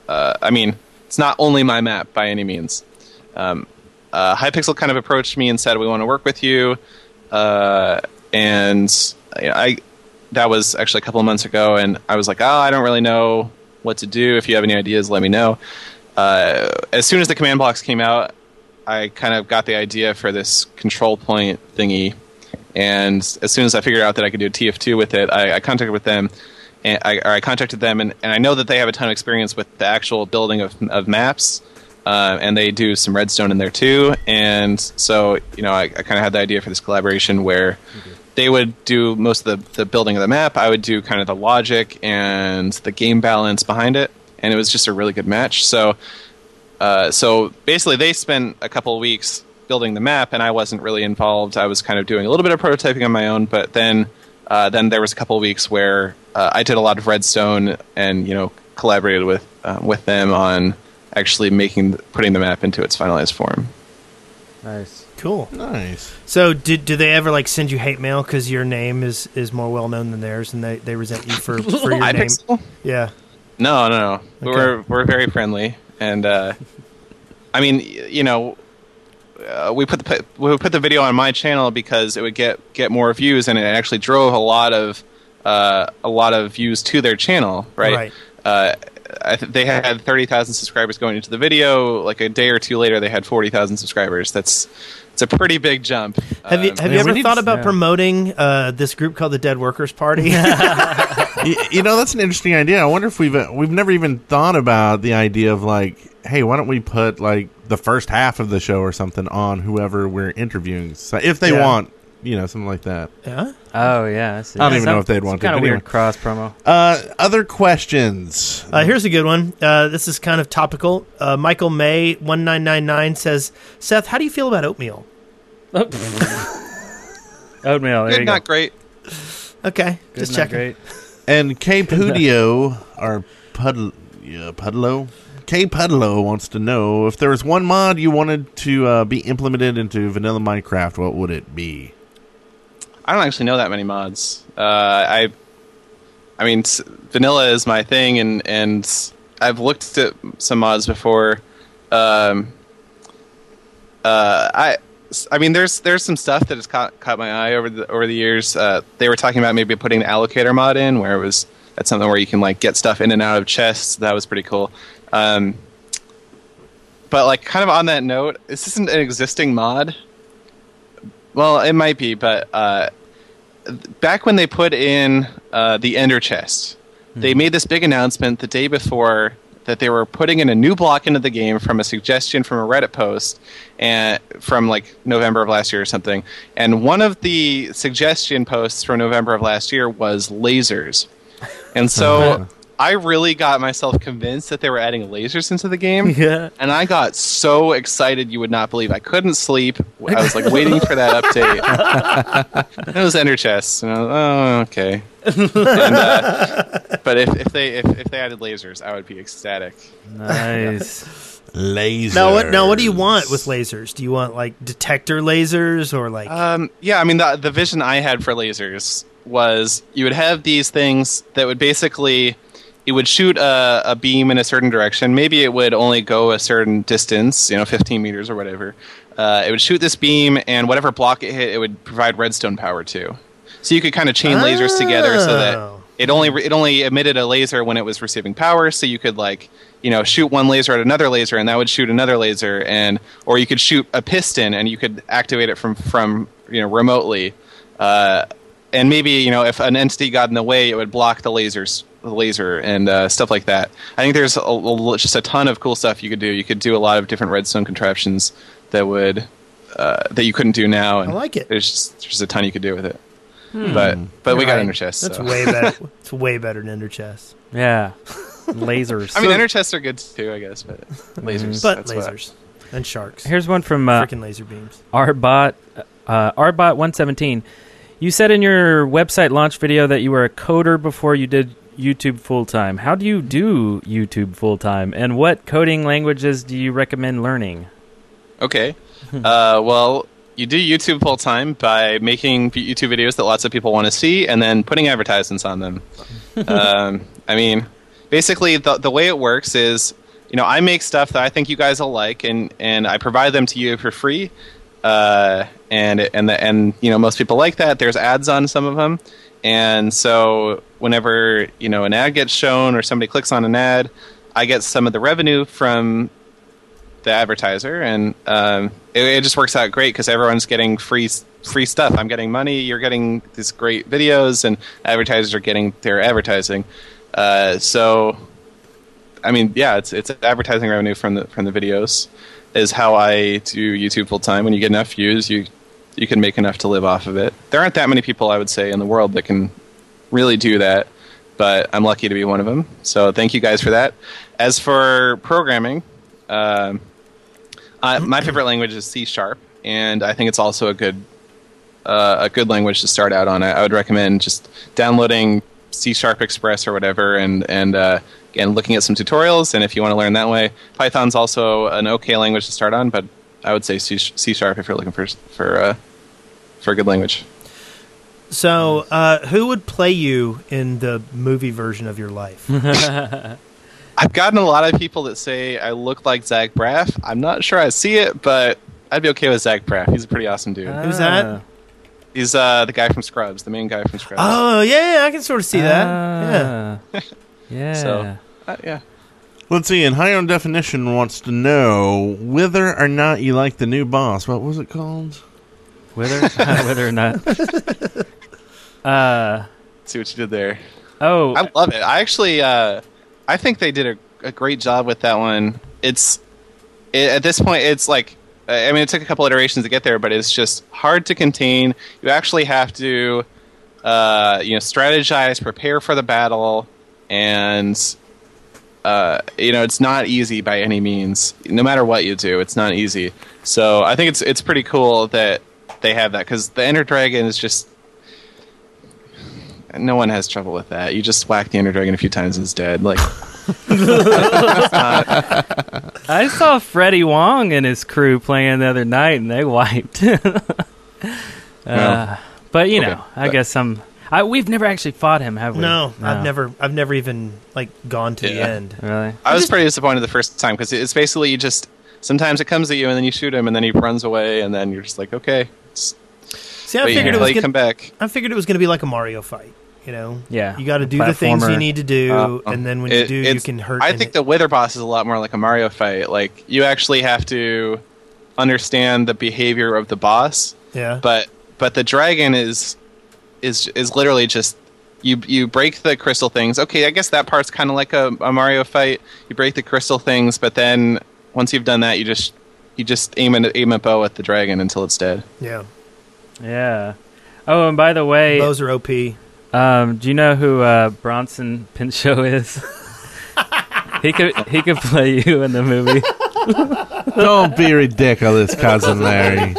[0.08, 0.76] Uh, I mean,
[1.08, 2.84] it's not only my map by any means.
[3.36, 3.68] Um,
[4.12, 6.78] uh, Hypixel kind of approached me and said, "We want to work with you,"
[7.32, 8.00] uh,
[8.32, 9.78] and you know, I
[10.32, 12.84] that was actually a couple of months ago, and I was like, "Oh, I don't
[12.84, 13.52] really know
[13.84, 14.38] what to do.
[14.38, 15.58] If you have any ideas, let me know."
[16.16, 18.34] Uh, as soon as the command blocks came out,
[18.86, 22.14] I kind of got the idea for this control point thingy,
[22.76, 25.30] and as soon as I figured out that I could do a TF2 with it,
[25.32, 26.30] I, I contacted with them,
[26.84, 29.12] and I, I contacted them, and, and I know that they have a ton of
[29.12, 31.62] experience with the actual building of, of maps,
[32.06, 35.88] uh, and they do some redstone in there too, and so you know I, I
[35.88, 37.78] kind of had the idea for this collaboration where
[38.36, 41.22] they would do most of the, the building of the map, I would do kind
[41.22, 45.14] of the logic and the game balance behind it, and it was just a really
[45.14, 45.66] good match.
[45.66, 45.96] So
[46.84, 50.82] uh, so basically, they spent a couple of weeks building the map, and I wasn't
[50.82, 51.56] really involved.
[51.56, 54.08] I was kind of doing a little bit of prototyping on my own, but then
[54.48, 57.08] uh, then there was a couple of weeks where uh, I did a lot of
[57.08, 60.74] redstone, and you know collaborated with uh, with them on
[61.16, 63.68] actually making putting the map into its finalized form.
[64.62, 65.03] Nice.
[65.24, 65.48] Cool.
[65.54, 66.14] Nice.
[66.26, 69.54] So, did do they ever like send you hate mail because your name is is
[69.54, 72.16] more well known than theirs, and they, they resent you for for your name?
[72.16, 72.62] Hypixel?
[72.84, 73.10] Yeah.
[73.58, 74.14] No, no, no.
[74.16, 74.26] Okay.
[74.42, 76.54] We're we're very friendly, and uh,
[77.54, 78.58] I mean, you know,
[79.48, 82.60] uh, we put the we put the video on my channel because it would get
[82.74, 85.06] get more views, and it actually drove a lot of
[85.46, 87.96] uh, a lot of views to their channel, right?
[87.96, 88.14] Right.
[88.44, 88.76] Uh,
[89.22, 92.02] I th- they had thirty thousand subscribers going into the video.
[92.02, 94.32] Like a day or two later, they had forty thousand subscribers.
[94.32, 94.68] That's
[95.14, 96.20] it's a pretty big jump.
[96.44, 97.64] Have you Um, have yeah, you we ever thought to- about yeah.
[97.64, 100.30] promoting uh, this group called the Dead Workers Party?
[101.46, 102.80] you, you know that's an interesting idea.
[102.82, 106.44] I wonder if we've uh, we've never even thought about the idea of like, hey,
[106.44, 110.08] why don't we put like the first half of the show or something on whoever
[110.08, 111.66] we're interviewing, so if they Yeah.
[111.66, 111.92] want,
[112.24, 113.10] you know, something like that.
[113.26, 113.54] yeah.
[113.74, 114.38] Oh yeah.
[114.38, 114.60] I, see.
[114.60, 115.90] I don't even know if they'd want to, Kind of but weird anyway.
[115.90, 116.54] cross promo.
[116.66, 118.66] Uh, other questions?
[118.72, 119.54] Uh, here's a good one.
[119.62, 121.06] Uh, this is kind of topical.
[121.20, 125.06] Uh, Michael May one nine nine nine says, "Seth, how do you feel about oatmeal?"
[127.66, 128.04] Oatmeal.
[128.06, 128.32] There good, you go.
[128.34, 128.74] not great.
[129.66, 130.58] Okay, Good, just not checking.
[130.58, 130.76] Great.
[131.28, 135.08] And K Pudio or Pud yeah, Pudlo.
[135.46, 139.20] K Pudlo wants to know if there was one mod you wanted to uh, be
[139.22, 141.94] implemented into vanilla Minecraft, what would it be?
[143.06, 144.44] I don't actually know that many mods.
[144.58, 145.30] Uh, I,
[146.40, 146.64] I mean,
[147.12, 151.42] vanilla is my thing, and and I've looked at some mods before.
[151.92, 152.54] Um,
[154.04, 154.78] uh, I,
[155.32, 158.08] I mean, there's there's some stuff that has caught caught my eye over the over
[158.08, 158.56] the years.
[158.56, 161.46] Uh, they were talking about maybe putting an allocator mod in, where it was
[161.76, 163.98] that's something where you can like get stuff in and out of chests.
[163.98, 164.72] That was pretty cool.
[165.12, 165.56] Um,
[167.10, 169.96] but like, kind of on that note, this isn't an existing mod.
[171.34, 172.90] Well, it might be, but uh,
[174.02, 176.78] back when they put in uh, the Ender Chest,
[177.16, 179.34] they made this big announcement the day before
[179.66, 182.58] that they were putting in a new block into the game from a suggestion from
[182.58, 183.40] a Reddit post
[183.80, 186.24] and from like November of last year or something.
[186.58, 191.08] And one of the suggestion posts from November of last year was lasers.
[191.76, 192.48] And so
[192.84, 196.14] I really got myself convinced that they were adding lasers into the game.
[196.24, 196.50] Yeah.
[196.60, 198.92] And I got so excited you would not believe.
[198.92, 199.78] I couldn't sleep.
[200.08, 202.68] I was like waiting for that update.
[202.88, 203.84] it was Ender Chest.
[203.84, 205.02] And I was, oh, okay.
[205.26, 209.74] And, uh, but if, if they if, if they added lasers, I would be ecstatic.
[210.12, 211.42] Nice.
[211.54, 212.16] Lasers.
[212.16, 212.50] Now what?
[212.50, 213.94] Now what do you want with lasers?
[213.94, 216.30] Do you want like detector lasers or like?
[216.30, 220.44] Um, yeah, I mean the the vision I had for lasers was you would have
[220.44, 222.36] these things that would basically
[222.86, 225.16] it would shoot a, a beam in a certain direction.
[225.16, 228.76] Maybe it would only go a certain distance, you know, 15 meters or whatever.
[229.18, 232.58] Uh, it would shoot this beam, and whatever block it hit, it would provide redstone
[232.58, 233.16] power to.
[233.62, 235.82] So you could kind of chain lasers together so that Oh.
[235.98, 238.72] it only it only emitted a laser when it was receiving power.
[238.72, 239.50] So you could like
[239.82, 243.00] you know shoot one laser at another laser, and that would shoot another laser, and
[243.26, 246.68] or you could shoot a piston, and you could activate it from from you know
[246.70, 247.34] remotely.
[247.80, 248.26] Uh,
[248.74, 251.32] and maybe you know if an entity got in the way, it would block the
[251.32, 253.72] lasers laser and uh, stuff like that.
[253.98, 256.28] I think there's a, a- just a ton of cool stuff you could do.
[256.28, 258.34] You could do a lot of different redstone contraptions
[258.72, 259.26] that would
[259.76, 261.00] uh, that you couldn't do now.
[261.02, 261.48] And I like it.
[261.48, 263.00] There's just, there's a ton you could do with it.
[263.54, 264.60] But but we got Right.
[264.62, 265.02] Ender chests.
[265.02, 265.24] That's so.
[265.24, 265.78] way better.
[266.02, 267.36] It's way better than Ender Chests.
[267.54, 267.92] Yeah.
[268.48, 269.16] Lasers.
[269.16, 270.64] I mean, Ender chests are good too, I guess.
[270.64, 270.88] But
[271.18, 271.62] lasers.
[271.62, 272.32] But that's what- lasers
[272.72, 273.24] and sharks.
[273.24, 274.82] Here's one from uh, Freaking laser beams.
[274.92, 275.54] Arbot
[276.08, 277.44] uh, Arbot117.
[278.00, 281.56] You said in your website launch video that you were a coder before you did
[281.78, 282.78] YouTube full time.
[282.78, 284.94] How do you do YouTube full time?
[284.96, 287.68] And what coding languages do you recommend learning?
[288.42, 288.76] Okay.
[289.14, 293.72] uh, well, you do YouTube full time by making YouTube videos that lots of people
[293.72, 295.82] want to see, and then putting advertisements on them.
[296.48, 297.66] um, I mean,
[298.10, 299.94] basically, the the way it works is,
[300.30, 302.98] you know, I make stuff that I think you guys will like, and and I
[302.98, 304.32] provide them to you for free.
[304.84, 307.80] Uh, and and the, and you know, most people like that.
[307.80, 309.00] There's ads on some of them,
[309.44, 313.90] and so whenever you know an ad gets shown or somebody clicks on an ad,
[314.36, 316.10] I get some of the revenue from
[317.04, 321.10] the advertiser, and um, it, it just works out great because everyone's getting free
[321.42, 321.98] free stuff.
[321.98, 322.60] I'm getting money.
[322.60, 326.66] You're getting these great videos, and advertisers are getting their advertising.
[327.14, 328.18] Uh, so,
[329.24, 332.10] I mean, yeah, it's it's advertising revenue from the from the videos
[332.54, 334.44] is how I do YouTube full time.
[334.44, 335.46] When you get enough views, you
[335.96, 337.34] you can make enough to live off of it.
[337.52, 339.50] There aren't that many people, I would say, in the world that can
[340.14, 340.88] really do that,
[341.38, 342.66] but I'm lucky to be one of them.
[342.84, 343.94] So thank you guys for that.
[344.40, 345.84] As for programming.
[346.30, 346.76] Uh,
[347.82, 350.96] my favorite language is C sharp, and I think it's also a good
[351.86, 353.44] uh, a good language to start out on.
[353.44, 355.42] I, I would recommend just downloading
[355.72, 358.00] C sharp Express or whatever, and and uh,
[358.36, 359.54] and looking at some tutorials.
[359.54, 362.74] And if you want to learn that way, Python's also an okay language to start
[362.74, 363.04] on, but
[363.44, 365.76] I would say C, C sharp if you're looking for for uh,
[366.62, 367.26] for a good language.
[368.34, 372.50] So, uh, who would play you in the movie version of your life?
[373.98, 377.00] I've gotten a lot of people that say I look like Zach Braff.
[377.04, 378.58] I'm not sure I see it, but
[378.92, 379.92] I'd be okay with Zach Braff.
[379.92, 380.68] He's a pretty awesome dude.
[380.68, 381.26] Who's that?
[381.26, 381.42] Ah.
[382.14, 384.22] He's uh, the guy from Scrubs, the main guy from Scrubs.
[384.24, 385.86] Oh, yeah, yeah, I can sort of see that.
[385.86, 386.78] Yeah.
[386.94, 387.02] Ah.
[387.50, 387.74] yeah.
[387.74, 388.18] So-
[388.48, 388.80] Uh, yeah.
[389.50, 389.84] Let's see.
[389.84, 394.28] And High on Definition wants to know whether or not you like the new boss.
[394.28, 395.22] What was it called?
[395.94, 396.28] whether
[396.66, 397.18] whether or not.
[398.84, 399.46] Uh
[399.86, 400.60] See what you did there.
[401.02, 401.36] oh.
[401.36, 401.82] I love it.
[401.82, 402.82] I actually, uh,
[403.28, 405.60] I think they did a, a great job with that one.
[405.82, 406.20] It's
[406.94, 408.16] it, at this point, it's like,
[408.48, 411.16] I mean, it took a couple iterations to get there, but it's just hard to
[411.16, 411.76] contain.
[412.02, 413.26] You actually have to,
[413.84, 416.68] uh, you know, strategize, prepare for the battle,
[417.10, 417.78] and
[418.86, 421.34] uh, you know, it's not easy by any means.
[421.46, 423.14] No matter what you do, it's not easy.
[423.44, 425.42] So I think it's it's pretty cool that
[425.82, 427.68] they have that because the Ender Dragon is just
[429.78, 430.96] no one has trouble with that.
[430.96, 432.84] You just whack the Ender Dragon a few times and it's dead.
[432.84, 433.00] Like
[436.10, 440.04] I saw Freddie Wong and his crew playing the other night, and they wiped.
[441.66, 442.18] uh,
[442.52, 443.82] but you know, okay, I but- guess some.
[444.12, 445.62] I, we've never actually fought him, have we?
[445.62, 448.76] No, I've never, I've never even like gone to the end.
[448.80, 449.16] Really?
[449.26, 451.68] I was pretty disappointed the first time because it's basically you just
[452.02, 454.42] sometimes it comes at you and then you shoot him and then he runs away
[454.42, 455.50] and then you're just like okay,
[456.74, 457.92] See, I wait figured here it was gonna, come back.
[458.00, 459.54] I figured it was going to be like a Mario fight.
[459.86, 460.58] You know, Yeah.
[460.58, 463.06] you got to do the things you need to do, Uh, and then when you
[463.06, 463.82] do, you can hurt.
[463.84, 464.14] I think it.
[464.14, 466.10] the Wither boss is a lot more like a Mario fight.
[466.10, 467.80] Like you actually have to
[468.38, 471.28] understand the behavior of the boss, yeah, but
[471.58, 472.78] but the dragon is
[473.42, 474.56] is is literally just
[475.02, 476.58] you you break the crystal things.
[476.58, 479.02] Okay, I guess that part's kind of like a, a Mario fight.
[479.30, 481.00] You break the crystal things, but then
[481.34, 482.34] once you've done that, you just
[482.78, 485.24] you just aim and aim a bow at the dragon until it's dead.
[485.42, 485.64] yeah,
[486.42, 486.94] Yeah.
[487.46, 488.88] Oh, and by the way, those are OP.
[489.54, 492.64] um, do you know who uh, Bronson Pinchot is?
[494.02, 496.02] he could he could play you in the movie.
[497.16, 499.56] Don't be ridiculous, cousin Larry.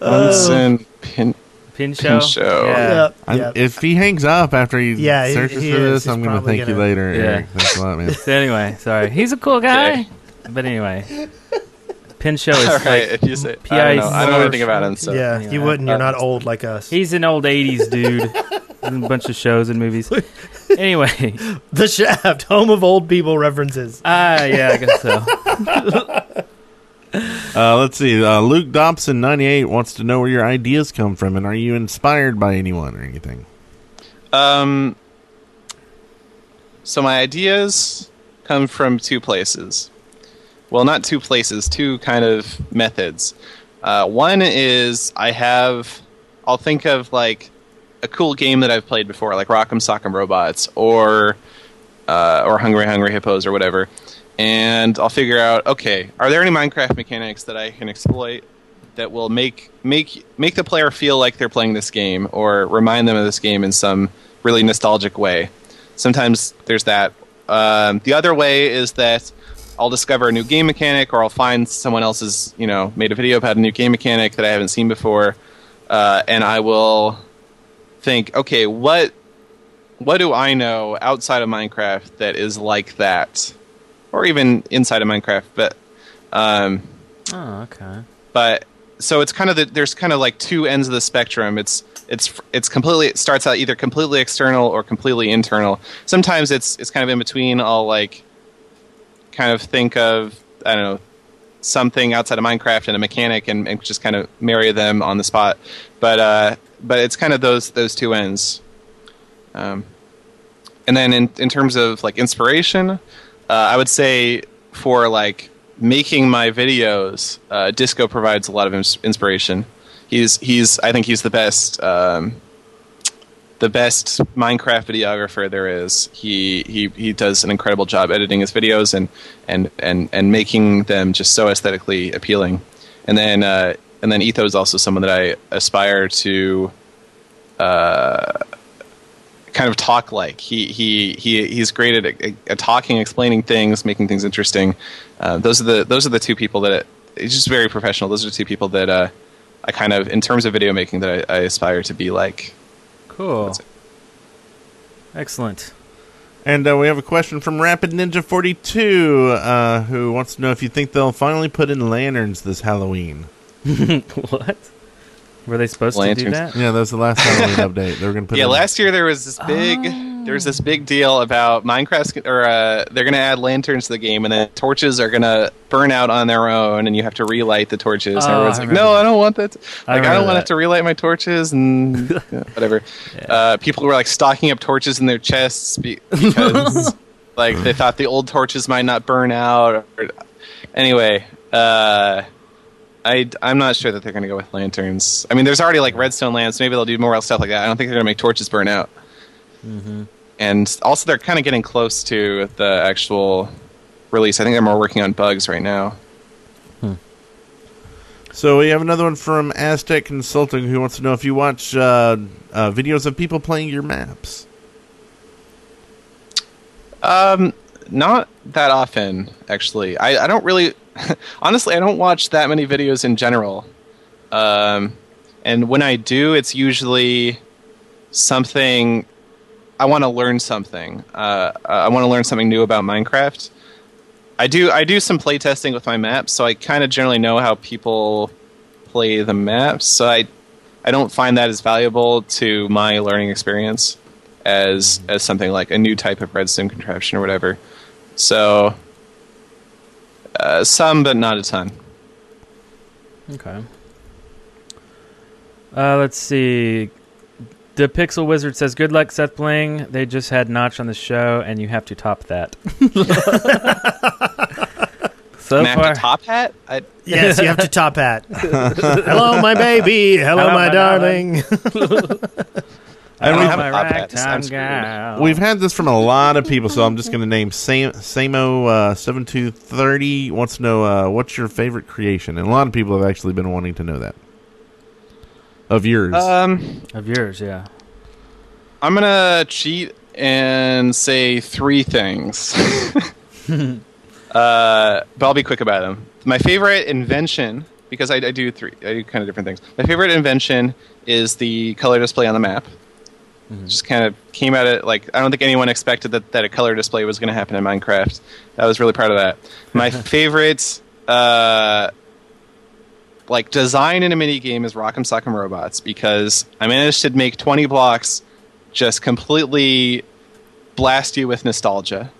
[0.00, 1.34] Bunsen pin.
[1.74, 2.22] Pinchot.
[2.22, 2.44] Pinchot.
[2.66, 2.88] Yeah.
[3.04, 3.56] Yep, I'm- yep.
[3.56, 5.82] If he hangs up after he Yeah, he- searches he for is.
[5.82, 7.22] this, He's I'm going to probably thank you gonna- later, Yeah.
[7.22, 7.46] Eric.
[7.48, 8.10] Thanks a lot, man.
[8.14, 9.10] So anyway, sorry.
[9.10, 9.90] He's a cool guy.
[9.92, 10.08] Okay.
[10.50, 11.28] But anyway,
[12.24, 14.62] Pinchot is All right, like if you say, I don't know, I don't know anything
[14.62, 14.96] about him.
[14.96, 15.86] So yeah, anyway, you wouldn't.
[15.86, 16.88] You're uh, not old like us.
[16.88, 18.34] he's an old '80s dude.
[18.82, 20.10] in a bunch of shows and movies.
[20.78, 21.36] Anyway,
[21.72, 24.02] the Shaft, home of old people references.
[24.04, 25.22] ah, yeah, I guess so.
[27.54, 28.24] Uh, let's see.
[28.24, 31.76] Uh, Luke Dobson, 98, wants to know where your ideas come from and are you
[31.76, 33.46] inspired by anyone or anything?
[34.32, 34.96] Um,
[36.82, 38.10] so my ideas
[38.42, 39.90] come from two places.
[40.74, 43.32] Well, not two places, two kind of methods.
[43.80, 46.02] Uh, one is I have,
[46.48, 47.52] I'll think of like
[48.02, 51.36] a cool game that I've played before, like Rock'em Sock'em Robots or
[52.08, 53.88] uh, or Hungry Hungry Hippos or whatever,
[54.36, 58.42] and I'll figure out okay, are there any Minecraft mechanics that I can exploit
[58.96, 63.06] that will make make make the player feel like they're playing this game or remind
[63.06, 64.10] them of this game in some
[64.42, 65.50] really nostalgic way.
[65.94, 67.12] Sometimes there's that.
[67.48, 69.30] Um, the other way is that
[69.78, 73.14] I'll discover a new game mechanic, or I'll find someone else's, you know, made a
[73.14, 75.36] video about a new game mechanic that I haven't seen before,
[75.90, 77.18] uh, and I will
[78.00, 79.12] think, okay, what
[79.98, 83.54] what do I know outside of Minecraft that is like that,
[84.12, 85.44] or even inside of Minecraft?
[85.54, 85.76] But
[86.32, 86.82] um,
[87.32, 88.02] Oh, okay.
[88.32, 88.64] but
[88.98, 91.58] so it's kind of the, there's kind of like two ends of the spectrum.
[91.58, 95.80] It's it's it's completely it starts out either completely external or completely internal.
[96.06, 97.60] Sometimes it's it's kind of in between.
[97.60, 98.23] I'll like
[99.34, 101.00] kind of think of I don't know
[101.60, 105.18] something outside of Minecraft and a mechanic and, and just kind of marry them on
[105.18, 105.58] the spot.
[106.00, 108.60] But uh, but it's kind of those those two ends.
[109.54, 109.84] Um,
[110.86, 112.98] and then in in terms of like inspiration, uh,
[113.48, 118.98] I would say for like making my videos, uh, Disco provides a lot of ins-
[119.02, 119.64] inspiration.
[120.08, 122.40] He's he's I think he's the best um,
[123.58, 126.08] the best Minecraft videographer there is.
[126.12, 129.08] He he he does an incredible job editing his videos and
[129.48, 132.60] and and and making them just so aesthetically appealing.
[133.06, 136.70] And then uh, and then Etho is also someone that I aspire to
[137.58, 138.32] uh,
[139.52, 140.40] kind of talk like.
[140.40, 144.74] He he he he's great at, at talking, explaining things, making things interesting.
[145.20, 146.86] Uh, those are the those are the two people that
[147.16, 148.10] it's just very professional.
[148.10, 149.08] Those are the two people that uh,
[149.64, 152.54] I kind of in terms of video making that I, I aspire to be like.
[153.16, 153.46] Cool.
[153.46, 153.66] That's it.
[155.14, 155.72] Excellent.
[156.44, 160.50] And uh, we have a question from Rapid Ninja 42, uh, who wants to know
[160.50, 163.26] if you think they'll finally put in lanterns this Halloween.
[163.64, 164.56] what?
[165.46, 166.54] Were they supposed to do that?
[166.54, 167.98] Yeah, that was the last Halloween update.
[167.98, 170.44] They were going to put yeah, in last year there was this big there was
[170.44, 174.24] this big deal about Minecraft or uh, they're going to add lanterns to the game
[174.24, 177.26] and then torches are going to burn out on their own and you have to
[177.26, 178.24] relight the torches.
[178.24, 179.00] and Oh, everyone's I like, "No, that.
[179.00, 179.56] I don't want that.
[179.86, 182.18] I Like I, don't want to have to relight my torches and yeah,
[182.54, 182.82] whatever."
[183.28, 186.94] Uh, people were like stocking up torches in their chests be- because
[187.36, 189.84] like they thought the old torches might not burn out.
[189.98, 190.08] Or,
[190.74, 192.22] anyway, uh,
[193.04, 195.26] I, I'm not sure that they're going to go with lanterns.
[195.30, 196.58] I mean, there's already like redstone lamps.
[196.58, 197.62] Maybe they'll do more stuff like that.
[197.62, 198.88] I don't think they're going to make torches burn out.
[200.38, 203.48] And also, they're kind of getting close to the actual
[204.10, 204.40] release.
[204.40, 205.96] I think they're more working on bugs right now.
[208.34, 211.76] So we have another one from Aztec Consulting who wants to know if you watch
[211.76, 212.16] uh,
[212.52, 214.48] uh, videos of people playing your maps.
[217.00, 217.52] Um,
[217.92, 219.96] not that often, actually.
[219.98, 220.74] I, I don't really,
[221.42, 223.64] honestly, I don't watch that many videos in general.
[224.32, 224.94] Um,
[225.44, 227.38] and when I do, it's usually
[228.10, 229.06] something
[229.78, 231.04] I want to learn something.
[231.14, 233.50] Uh, I want to learn something new about Minecraft.
[234.38, 237.38] I do I do some playtesting with my maps, so I kind of generally know
[237.38, 238.30] how people
[238.86, 239.86] play the maps.
[239.86, 240.26] So I
[240.84, 243.96] I don't find that as valuable to my learning experience
[244.44, 247.58] as as something like a new type of redstone contraption or whatever.
[248.16, 248.74] So
[250.38, 251.72] uh, some, but not a ton.
[253.30, 253.62] Okay.
[255.76, 256.90] Uh, let's see.
[257.76, 259.86] The Pixel Wizard says, "Good luck, Seth Bling.
[259.90, 262.56] They just had Notch on the show, and you have to top that."
[265.40, 266.54] so Can I have far, to top hat?
[266.68, 268.24] I, Yes, you have to top hat.
[268.30, 270.16] Hello, my baby.
[270.16, 271.36] Hello, Hello, my my darling.
[271.36, 271.44] And
[273.20, 273.92] don't we have a my top hat.
[273.92, 274.50] ragtime I'm screwed.
[274.60, 275.20] gal.
[275.20, 277.92] We've had this from a lot of people, so I'm just going to name Sam,
[277.92, 282.50] Samo uh, seven two thirty wants to know uh, what's your favorite creation, and a
[282.50, 284.14] lot of people have actually been wanting to know that
[285.70, 286.14] of yours.
[286.14, 287.66] um, of yours, yeah.
[288.82, 292.54] I'm gonna cheat and say three things.
[293.48, 293.80] uh,
[294.30, 296.06] but I'll be quick about them.
[296.24, 299.60] My favorite invention, because I, I do three, I do kind of different things.
[299.78, 300.74] My favorite invention
[301.06, 302.66] is the color display on the map.
[303.66, 306.48] Just kind of came at it like I don't think anyone expected that, that a
[306.48, 308.20] color display was going to happen in Minecraft.
[308.58, 309.36] I was really proud of that.
[309.72, 311.90] My favorite, uh,
[313.28, 317.36] like design in a mini game is Rock'em Sock'em Robots because I managed to make
[317.36, 318.22] 20 blocks
[318.72, 320.02] just completely
[320.76, 322.10] blast you with nostalgia.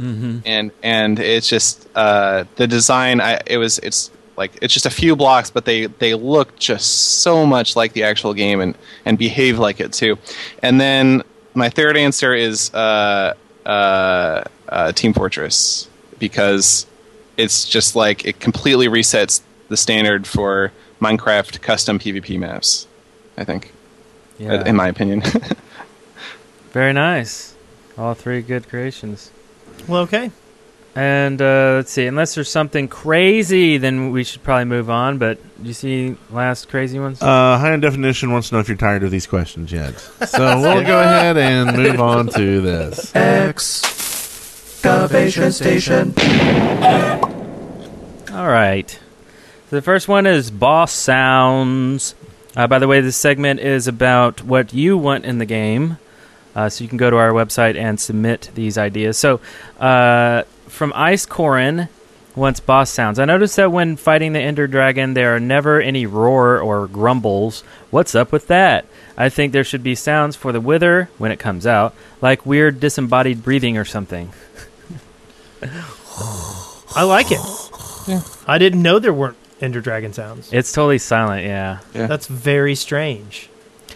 [0.00, 0.38] Mm-hmm.
[0.44, 3.20] And and it's just uh, the design.
[3.20, 7.20] I it was it's like it's just a few blocks, but they they look just
[7.20, 10.18] so much like the actual game and and behave like it too.
[10.62, 11.22] And then
[11.54, 13.34] my third answer is uh,
[13.64, 15.88] uh, uh, Team Fortress
[16.18, 16.86] because
[17.36, 19.42] it's just like it completely resets
[19.74, 20.70] the standard for
[21.00, 22.86] Minecraft custom PvP maps.
[23.36, 23.72] I think.
[24.38, 24.64] Yeah.
[24.64, 25.20] in my opinion.
[26.70, 27.56] Very nice.
[27.98, 29.32] All three good creations.
[29.88, 30.30] Well, okay.
[30.94, 32.06] And uh, let's see.
[32.06, 35.18] Unless there's something crazy, then we should probably move on.
[35.18, 37.20] But do you see last crazy ones?
[37.20, 39.94] Uh, High Definition wants to know if you're tired of these questions yet.
[40.26, 43.12] So we'll go ahead and move on to this.
[43.16, 46.14] Excavation station.
[48.32, 49.00] All right.
[49.74, 52.14] So the first one is boss sounds.
[52.54, 55.98] Uh, by the way, this segment is about what you want in the game.
[56.54, 59.18] Uh, so you can go to our website and submit these ideas.
[59.18, 59.40] So
[59.80, 61.88] uh, from Ice Corin
[62.36, 63.18] wants boss sounds.
[63.18, 67.62] I noticed that when fighting the Ender Dragon, there are never any roar or grumbles.
[67.90, 68.86] What's up with that?
[69.16, 72.78] I think there should be sounds for the Wither when it comes out, like weird
[72.78, 74.32] disembodied breathing or something.
[76.94, 77.40] I like it.
[78.46, 80.52] I didn't know there weren't Ender Dragon sounds.
[80.52, 81.78] It's totally silent, yeah.
[81.94, 82.06] Yeah.
[82.06, 83.48] That's very strange.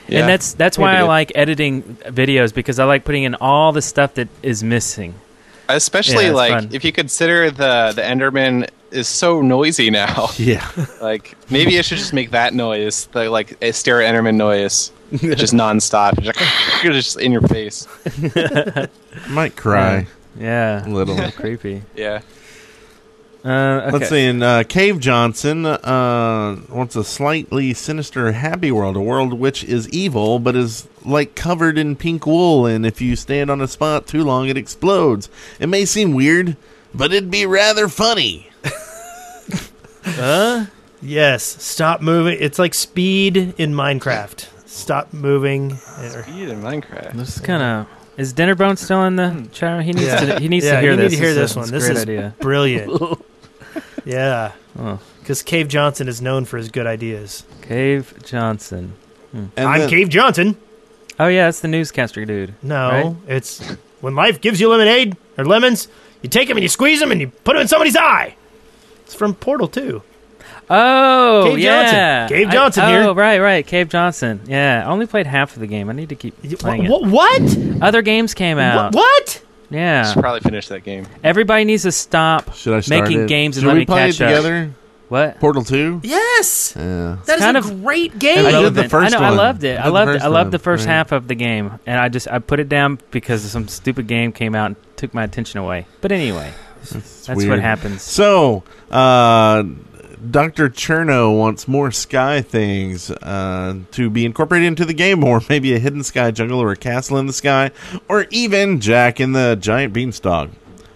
[0.08, 0.20] Yeah.
[0.20, 3.34] And that's that's Maybe why I it- like editing videos because I like putting in
[3.36, 5.14] all the stuff that is missing.
[5.68, 6.68] Especially Yeah, like fun.
[6.72, 10.30] if you consider the the Enderman is so noisy now.
[10.38, 10.66] Yeah.
[11.02, 14.92] like maybe I should just make that noise, the like a stare at Enderman noise,
[15.12, 17.86] It's just nonstop, just, like, just in your face.
[19.28, 20.06] Might cry
[20.38, 21.16] Yeah, a little.
[21.32, 21.82] creepy.
[21.94, 22.22] Yeah.
[23.44, 23.48] Uh,
[23.86, 23.90] okay.
[23.92, 24.24] Let's see.
[24.26, 29.88] And uh, Cave Johnson uh, wants a slightly sinister happy world, a world which is
[29.90, 34.06] evil but is like covered in pink wool, and if you stand on a spot
[34.06, 35.30] too long, it explodes.
[35.60, 36.56] It may seem weird,
[36.92, 38.50] but it'd be rather funny.
[40.04, 40.66] Huh?
[41.02, 42.38] Yes, stop moving.
[42.40, 44.48] It's like speed in Minecraft.
[44.68, 45.76] Stop moving.
[45.76, 47.12] Speed in Minecraft.
[47.12, 47.86] This is kind of.
[48.16, 49.82] Is Dinnerbone still in the chat?
[49.84, 50.20] He needs Yeah.
[50.34, 50.40] to.
[50.40, 51.12] He needs Yeah, to hear you need this.
[51.12, 51.70] to hear This this one.
[51.70, 52.34] This is idea.
[52.40, 52.90] brilliant.
[54.08, 54.98] yeah, Oh.
[55.20, 57.44] because Cave Johnson is known for his good ideas.
[57.62, 58.94] Cave Johnson.
[59.32, 59.44] Hmm.
[59.56, 60.56] And I'm then- Cave Johnson.
[61.20, 62.54] Oh yeah, that's the newscaster dude.
[62.62, 63.36] No, Right?
[63.36, 65.88] it's when life gives you lemonade or lemons,
[66.22, 68.36] you take them and you squeeze them and you put them in somebody's eye.
[69.04, 70.02] It's from Portal 2.
[70.70, 71.82] Oh Cave yeah,
[72.26, 72.36] Johnson.
[72.36, 73.02] Cave I- Johnson oh, here.
[73.02, 73.66] Oh, right, right.
[73.66, 74.40] Cave Johnson.
[74.46, 75.88] Yeah, I only played half of the game.
[75.90, 76.90] I need to keep playing it.
[76.90, 77.06] What?
[77.06, 77.58] What?
[77.82, 78.94] Other games came out.
[78.94, 79.02] What?
[79.02, 79.42] what?
[79.70, 81.06] Yeah, Should probably finish that game.
[81.22, 83.28] everybody needs to stop Should I start making it?
[83.28, 84.28] games and Should let we me play catch it up.
[84.30, 84.70] together?
[85.08, 85.40] What?
[85.40, 86.00] Portal Two.
[86.04, 87.16] Yes, Yeah.
[87.24, 88.38] that is kind a of great game.
[88.46, 88.90] I did the Relevant.
[88.90, 89.24] first I know.
[89.24, 89.38] I one.
[89.38, 89.78] loved it.
[89.78, 90.10] I I, did the loved.
[90.12, 90.50] first I loved one.
[90.50, 90.92] the first Right.
[90.92, 94.32] half of the game, and I just I put it down because some stupid game
[94.32, 95.86] came out and took my attention away.
[96.02, 97.50] But anyway, It's that's weird.
[97.50, 98.02] what happens.
[98.02, 99.64] So, uh,
[100.30, 100.68] Dr.
[100.68, 105.78] Cherno wants more sky things uh, to be incorporated into the game, or maybe a
[105.78, 107.70] hidden sky jungle or a castle in the sky,
[108.08, 110.50] or even Jack in the giant beanstalk.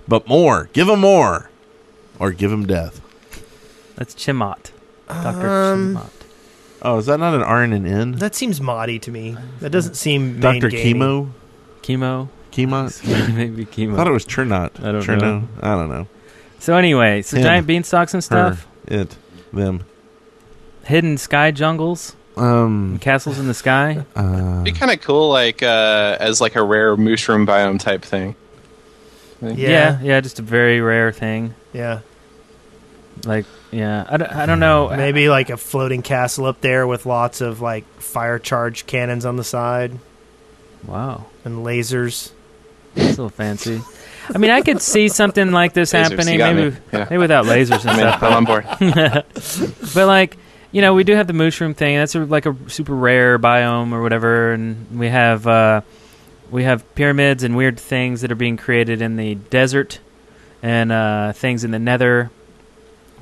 [0.08, 0.68] But more.
[0.72, 1.50] Give him more.
[2.18, 3.00] Or give him death.
[3.96, 4.70] That's Chimot,
[5.08, 6.10] Doctor Um, Chimot.
[6.82, 8.12] Oh, is that not an R and an N?
[8.12, 9.36] That seems moddy to me.
[9.60, 10.68] That doesn't seem main Dr.
[10.70, 10.98] gamey.
[11.00, 11.30] Chemo?
[11.82, 13.34] Chemo, Chemot?
[13.36, 13.94] maybe chemo.
[13.94, 14.80] I thought it was Chernot.
[14.82, 15.20] I don't Cherno?
[15.20, 15.48] know.
[15.60, 16.08] I don't know.
[16.58, 17.44] So anyway, so Him.
[17.44, 18.68] giant beanstalks and stuff, Her.
[18.86, 19.16] It.
[19.52, 19.84] Them.
[20.84, 22.98] hidden sky jungles, Um.
[23.00, 24.04] castles in the sky.
[24.16, 28.34] Uh, Be kind of cool, like uh, as like a rare mushroom biome type thing.
[29.40, 29.52] Yeah.
[29.54, 31.54] Yeah, yeah, just a very rare thing.
[31.72, 32.00] yeah.
[33.26, 34.88] Like, yeah, I don't, I don't know.
[34.88, 39.36] Maybe like a floating castle up there with lots of like fire charge cannons on
[39.36, 39.92] the side
[40.86, 42.32] Wow, and lasers.
[42.94, 43.80] that's a little fancy.
[44.34, 46.76] I mean, I could see something like this Lasers, happening, maybe.
[46.92, 47.06] Yeah.
[47.10, 48.22] maybe without lasers and I mean, stuff.
[48.22, 48.64] I'm on board.
[49.94, 50.38] But like,
[50.70, 51.96] you know, we do have the mushroom thing.
[51.96, 55.82] That's a, like a super rare biome or whatever, and we have uh,
[56.50, 59.98] we have pyramids and weird things that are being created in the desert,
[60.62, 62.30] and uh, things in the Nether.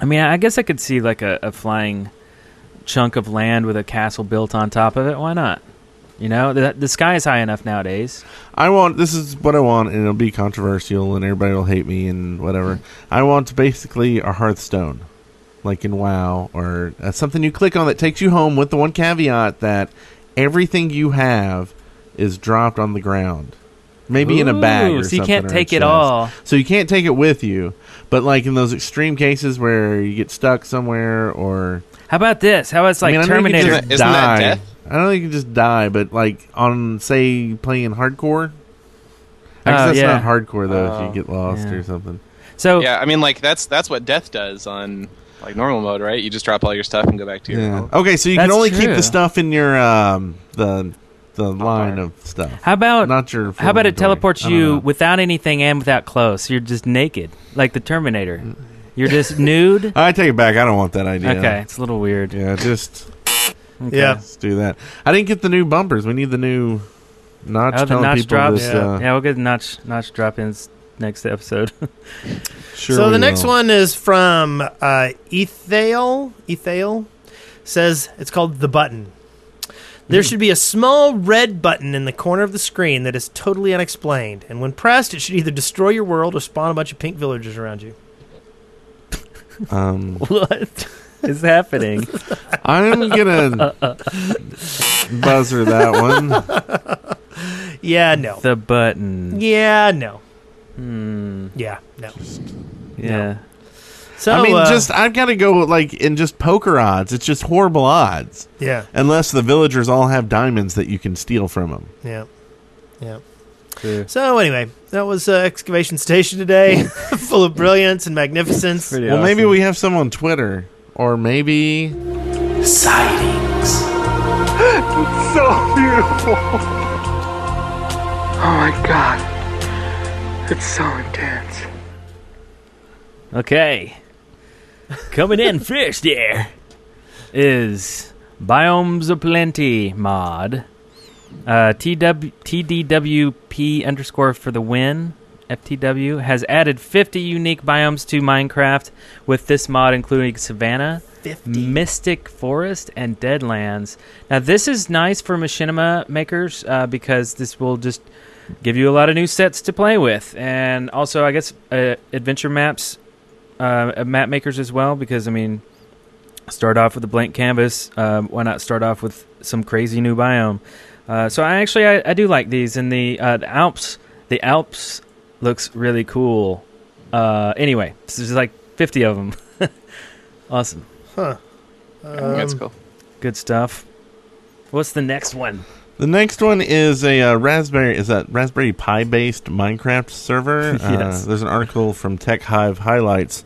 [0.01, 2.11] I mean, I guess I could see like a, a flying
[2.85, 5.19] chunk of land with a castle built on top of it.
[5.19, 5.61] Why not?
[6.21, 8.25] You know, the, the sky is high enough nowadays.
[8.55, 11.87] I want this is what I want, and it'll be controversial, and everybody will hate
[11.87, 12.79] me and whatever.
[13.11, 15.01] I want basically a Hearthstone,
[15.65, 18.55] like in WoW, or uh, something you click on that takes you home.
[18.55, 19.91] With the one caveat that
[20.37, 21.73] everything you have
[22.19, 23.57] is dropped on the ground,
[24.11, 24.93] maybe in a bag.
[24.93, 26.31] Or so you something, can't take it all.
[26.45, 27.73] So you can't take it with you.
[28.11, 32.71] But like in those extreme cases where you get stuck somewhere, or How about this?
[32.71, 33.73] How about it's like I mean, I know you can Terminator?
[33.73, 34.41] Isn't that- isn't that die.
[34.41, 34.61] death?
[34.91, 38.51] I don't think you can just die, but like on say playing hardcore.
[39.65, 40.07] I guess Oh, that's yeah.
[40.15, 40.87] not hardcore though.
[40.87, 41.07] if Oh.
[41.09, 41.75] you get lost Yeah.
[41.75, 42.19] or something.
[42.57, 45.09] So Yeah, I mean, like that's that's what death does on
[45.43, 46.21] like normal mode, right?
[46.21, 47.87] You just drop all your stuff and go back to your Yeah.
[47.93, 50.93] Okay, so you That's can only keep the stuff in your um the
[51.35, 52.51] the line of stuff.
[52.63, 53.53] how about Not your.
[53.53, 54.07] How about it inventory.
[54.07, 54.79] teleports you know.
[54.79, 56.51] without anything and without clothes?
[56.51, 58.43] You're just naked, like the Terminator.
[58.97, 59.93] You're just nude.
[59.97, 60.57] I take it back.
[60.57, 61.31] I don't want that idea.
[61.39, 62.33] Okay, it's a little weird.
[62.33, 63.09] Yeah, just
[63.83, 63.97] Okay.
[63.97, 64.13] Yeah.
[64.13, 64.77] Let's do that.
[65.07, 66.07] I didn't get the new bumpers.
[66.07, 66.81] We need the new
[67.47, 67.75] notch.
[67.79, 68.61] Oh, the notch people drops.
[68.61, 68.95] this, Yeah.
[68.95, 71.73] uh, Yeah, we'll get notch notch drop ins next episode.
[72.75, 76.33] sure so we the next one is from uh, Ethael.
[76.49, 77.07] Ethael
[77.65, 79.13] says it's called the button.
[80.11, 83.29] There should be a small red button in the corner of the screen that is
[83.29, 86.91] totally unexplained, and when pressed, it should either destroy your world or spawn a bunch
[86.91, 87.95] of pink villagers around you.
[89.71, 90.89] Um, what
[91.23, 92.07] is happening?
[92.65, 93.75] I'm gonna
[95.21, 96.31] buzzer that one.
[97.83, 98.41] Yeah, no.
[98.41, 99.39] the button.
[99.39, 100.23] Yeah, no.
[100.77, 101.49] Hmm.
[101.55, 102.11] Yeah, no.
[102.97, 103.39] Yeah.
[104.21, 107.11] So I mean, uh, just I've got to go like in just poker odds.
[107.15, 111.49] It's just horrible odds, yeah, unless the villagers all have diamonds that you can steal
[111.49, 111.89] from them.
[112.05, 112.27] yeah,
[113.01, 113.21] yeah.
[113.77, 114.05] True.
[114.09, 116.83] So anyway, that was uh, excavation station today,
[117.17, 118.91] full of brilliance and magnificence.
[118.91, 121.89] Pretty well, maybe we have some on Twitter, or maybe
[122.63, 123.41] Sightings.
[123.63, 123.73] It's
[125.33, 126.37] so beautiful.
[128.43, 130.51] Oh my god.
[130.51, 131.63] It's so intense.
[133.33, 133.97] Okay.
[135.13, 136.49] Coming in first there
[137.33, 138.13] is
[138.43, 140.65] Biomes O' Plenty mod.
[141.47, 145.15] Uh, TW, TDWP underscore for the win.
[145.49, 148.91] FTW has added 50 unique biomes to Minecraft
[149.27, 151.03] with this mod including Savannah,
[151.47, 153.97] Mystic Forest, and Deadlands.
[154.29, 158.03] Now, this is nice for machinima makers uh, because this will just
[158.65, 160.35] give you a lot of new sets to play with.
[160.37, 162.99] And also, I guess, uh, adventure maps,
[163.61, 165.63] uh, map makers as well, because, I mean,
[166.49, 167.91] start off with a blank canvas.
[167.97, 170.61] Um, why not start off with some crazy new biome?
[171.09, 174.41] Uh, so I actually I, I do like these, and the uh, the Alps the
[174.43, 175.03] Alps
[175.41, 176.65] looks really cool.
[177.13, 179.35] Uh, anyway, this is like fifty of them.
[180.51, 181.37] awesome, Huh.
[182.03, 182.73] That's cool.
[183.21, 183.85] good stuff.
[184.71, 185.65] What's the next one?
[186.01, 187.95] The next one is a uh, Raspberry.
[187.95, 190.73] Is that Raspberry Pi based Minecraft server?
[190.81, 191.25] Yes.
[191.25, 193.45] Uh, there's an article from Tech Hive Highlights.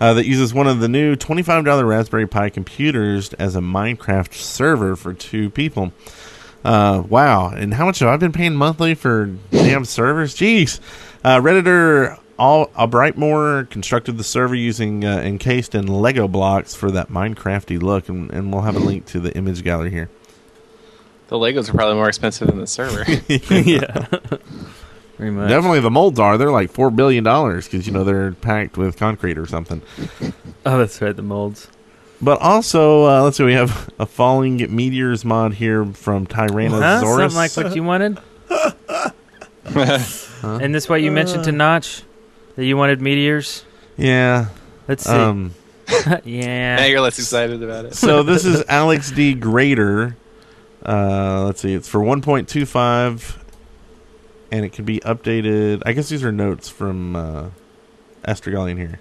[0.00, 4.96] Uh, that uses one of the new $25 Raspberry Pi computers as a Minecraft server
[4.96, 5.92] for two people.
[6.62, 7.48] Uh, wow.
[7.48, 10.34] And how much have I been paying monthly for damn servers?
[10.34, 10.80] Jeez.
[11.24, 17.08] Uh, Redditor All Albrightmore constructed the server using uh, encased in Lego blocks for that
[17.08, 20.10] Minecrafty look, and, and we'll have a link to the image gallery here.
[21.34, 23.02] The Legos are probably more expensive than the server.
[23.28, 24.06] yeah,
[25.18, 25.48] very much.
[25.48, 26.38] Definitely the molds are.
[26.38, 29.82] They're like $4 billion because, you know, they're packed with concrete or something.
[30.66, 31.68] Oh, that's right, the molds.
[32.22, 36.70] But also, uh, let's see, we have a Falling Meteors mod here from Tyrannosaurus.
[36.70, 37.02] Huh?
[37.02, 37.32] Tyrannosaurus.
[37.32, 38.18] Something like what you wanted.
[40.62, 42.02] And this what you mentioned to Notch
[42.54, 43.64] that you wanted meteors.
[43.98, 44.46] Yeah.
[44.88, 45.10] Let's see.
[45.10, 45.54] Um,
[46.06, 46.86] now yeah.
[46.86, 47.94] you're less excited about it.
[47.94, 49.34] so this is Alex D.
[49.34, 50.16] Grader.
[50.84, 53.38] Uh, let's see, it's for 1.25,
[54.52, 55.82] and it can be updated.
[55.86, 57.48] I guess these are notes from uh,
[58.26, 59.00] Astrogalian here.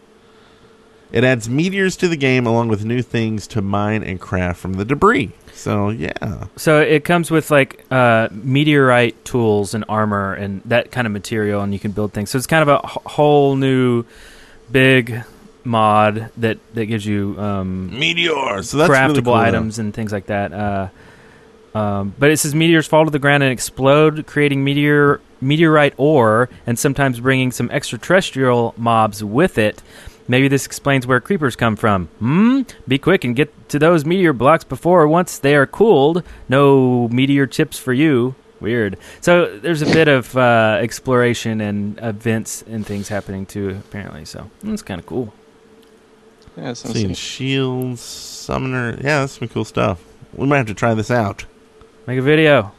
[1.12, 4.74] It adds meteors to the game along with new things to mine and craft from
[4.74, 5.32] the debris.
[5.54, 11.06] So yeah, So it comes with like uh, meteorite tools and armor and that kind
[11.06, 12.32] of material, and you can build things.
[12.32, 14.06] So it's kind of a whole new
[14.72, 15.24] big
[15.64, 18.64] mod that that gives you um, meteor.
[18.64, 19.40] So that's craftable really cool, though.
[19.40, 20.52] items and things like that.
[20.52, 20.88] Uh,
[21.74, 26.50] um, but it says meteors fall to the ground and explode, creating meteor meteorite ore,
[26.66, 29.82] and sometimes bringing some extraterrestrial mobs with it.
[30.28, 32.08] Maybe this explains where creepers come from.
[32.20, 32.62] Hmm?
[32.88, 36.24] Be quick and get to those meteor blocks before once they are cooled.
[36.48, 38.36] No meteor chips for you.
[38.62, 38.98] Weird.
[39.20, 44.24] So there's a bit of uh, exploration and events and things happening too, apparently.
[44.24, 45.34] So that's kind of cool.
[46.56, 48.92] Yeah, sounds Seeing shields, summoner.
[49.02, 50.02] Yeah, that's some cool stuff.
[50.34, 51.46] We might have to try this out.
[52.08, 52.72] Make a video.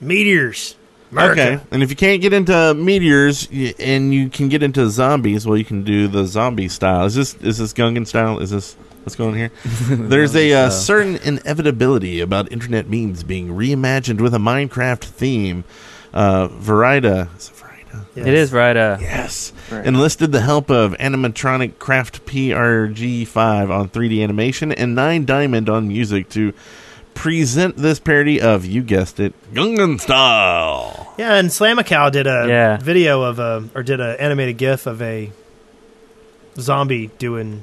[0.00, 0.76] Meteors.
[1.12, 1.42] America.
[1.42, 5.46] Okay, and if you can't get into meteors y- and you can get into zombies,
[5.46, 7.04] well, you can do the zombie style.
[7.04, 8.40] Is this is this Gangnam style?
[8.40, 8.74] Is this
[9.04, 9.50] what's going on here?
[10.08, 15.62] There's a uh, certain inevitability about internet memes being reimagined with a Minecraft theme.
[16.12, 18.06] Uh, Verida, is it Verida?
[18.16, 18.26] Yes.
[18.26, 18.76] It is right.
[18.76, 19.52] Uh, Yes.
[19.70, 19.86] Right.
[19.86, 26.28] Enlisted the help of animatronic craft PRG5 on 3D animation and 9 Diamond on music
[26.30, 26.52] to
[27.14, 31.14] present this parody of, you guessed it, Gangnam style.
[31.18, 32.76] Yeah, and Slamacow did a Yeah.
[32.78, 35.30] video of a or did an animated GIF of a
[36.58, 37.62] zombie doing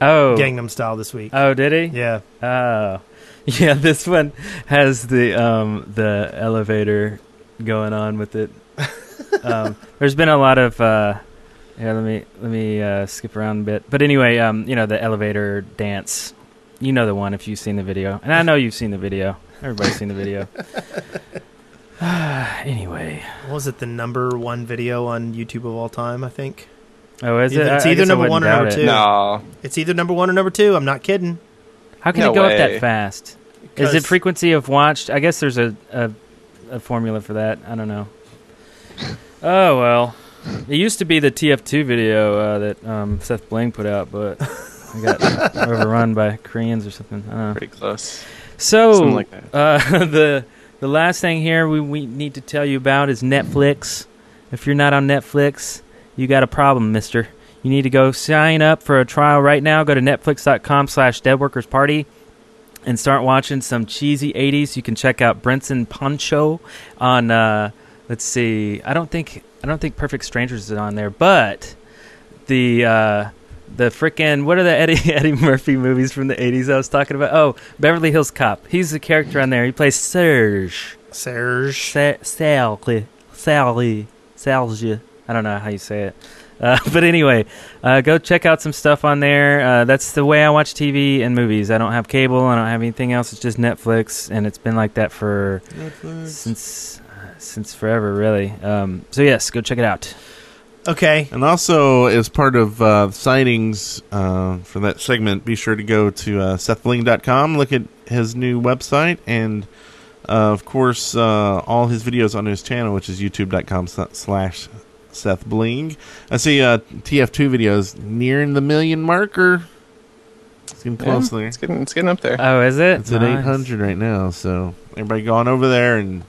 [0.00, 0.36] Oh.
[0.38, 1.30] Gangnam Style this week.
[1.32, 1.96] Oh, did he?
[1.98, 3.00] yeah, Oh.
[3.46, 4.32] Yeah, this one
[4.66, 7.20] has the um the elevator
[7.62, 8.50] going on with it.
[9.44, 11.14] um, there's been a lot of uh
[11.78, 13.90] yeah, let me let me uh, skip around a bit.
[13.90, 16.33] But anyway, um, you know, the elevator dance
[16.80, 18.98] you know the one if you've seen the video, and I know you've seen the
[18.98, 19.36] video.
[19.62, 20.48] Everybody's seen the video.
[22.00, 26.24] anyway, What was it the number one video on YouTube of all time?
[26.24, 26.68] I think
[27.22, 27.66] oh, is it?
[27.66, 28.74] It's I- I either I number one or number it.
[28.74, 28.86] two.
[28.86, 30.74] No, it's either number one or number two.
[30.76, 31.38] I'm not kidding.
[32.00, 33.38] How can No it go up that fast?
[33.76, 35.08] Is it frequency of watched?
[35.08, 36.10] I guess there's a, a
[36.70, 37.58] a formula for that.
[37.66, 38.08] I don't know.
[39.42, 40.16] Oh well,
[40.68, 44.38] it used to be the TF2 video uh, that um, Seth Bling put out, but
[44.94, 47.24] I got overrun by Koreans or something.
[47.28, 47.52] I don't know.
[47.52, 48.24] pretty close.
[48.56, 49.54] So Something like that.
[49.54, 50.44] Uh, the
[50.80, 54.06] the last thing here we, we need to tell you about is Netflix.
[54.52, 55.82] If you're not on Netflix,
[56.16, 57.28] you got a problem, mister.
[57.62, 59.84] You need to go sign up for a trial right now.
[59.84, 62.04] Go to netflix.com slash deadworkersparty
[62.84, 64.76] and start watching some cheesy 80s.
[64.76, 66.60] You can check out Bronson Pinchot
[66.98, 67.70] on, uh,
[68.08, 71.74] let's see, I don't think I don't think Perfect Strangers is on there, but
[72.46, 73.30] the uh,
[73.76, 77.16] the frickin' what are the Eddie Eddie Murphy movies from the 80s I was talking
[77.16, 77.34] about?
[77.34, 78.66] Oh, Beverly Hills Cop.
[78.68, 79.64] He's the character on there.
[79.64, 80.96] He plays Serge.
[81.10, 81.92] Serge.
[81.92, 83.06] Sa- Sally.
[83.32, 84.06] Sally.
[84.36, 85.00] Salge.
[85.26, 86.16] I don't know how you say it.
[86.60, 87.44] Uh, but anyway,
[87.82, 89.60] uh, go check out some stuff on there.
[89.60, 91.70] Uh, that's the way I watch TV and movies.
[91.70, 92.40] I don't have cable.
[92.44, 93.32] I don't have anything else.
[93.32, 95.62] It's just Netflix, and it's been like that for
[96.26, 98.50] since uh, since forever, really.
[98.62, 100.14] Um, so yes, go check it out.
[100.86, 101.28] Okay.
[101.32, 106.10] And also, as part of uh, sightings uh, for that segment, be sure to go
[106.10, 109.66] to uh, SethBling.com, look at his new website, and
[110.28, 114.68] uh, of course, uh, all his videos on his channel, which is youtube.com sl- slash
[115.12, 115.96] Seth Bling.
[116.30, 119.62] I see uh, TF2 videos nearing the million marker.
[120.64, 121.46] It's getting Yeah, close there.
[121.46, 122.36] it's getting it's getting up there.
[122.38, 123.00] Oh, is it?
[123.00, 126.24] It's at 800 right now, so everybody go on over there and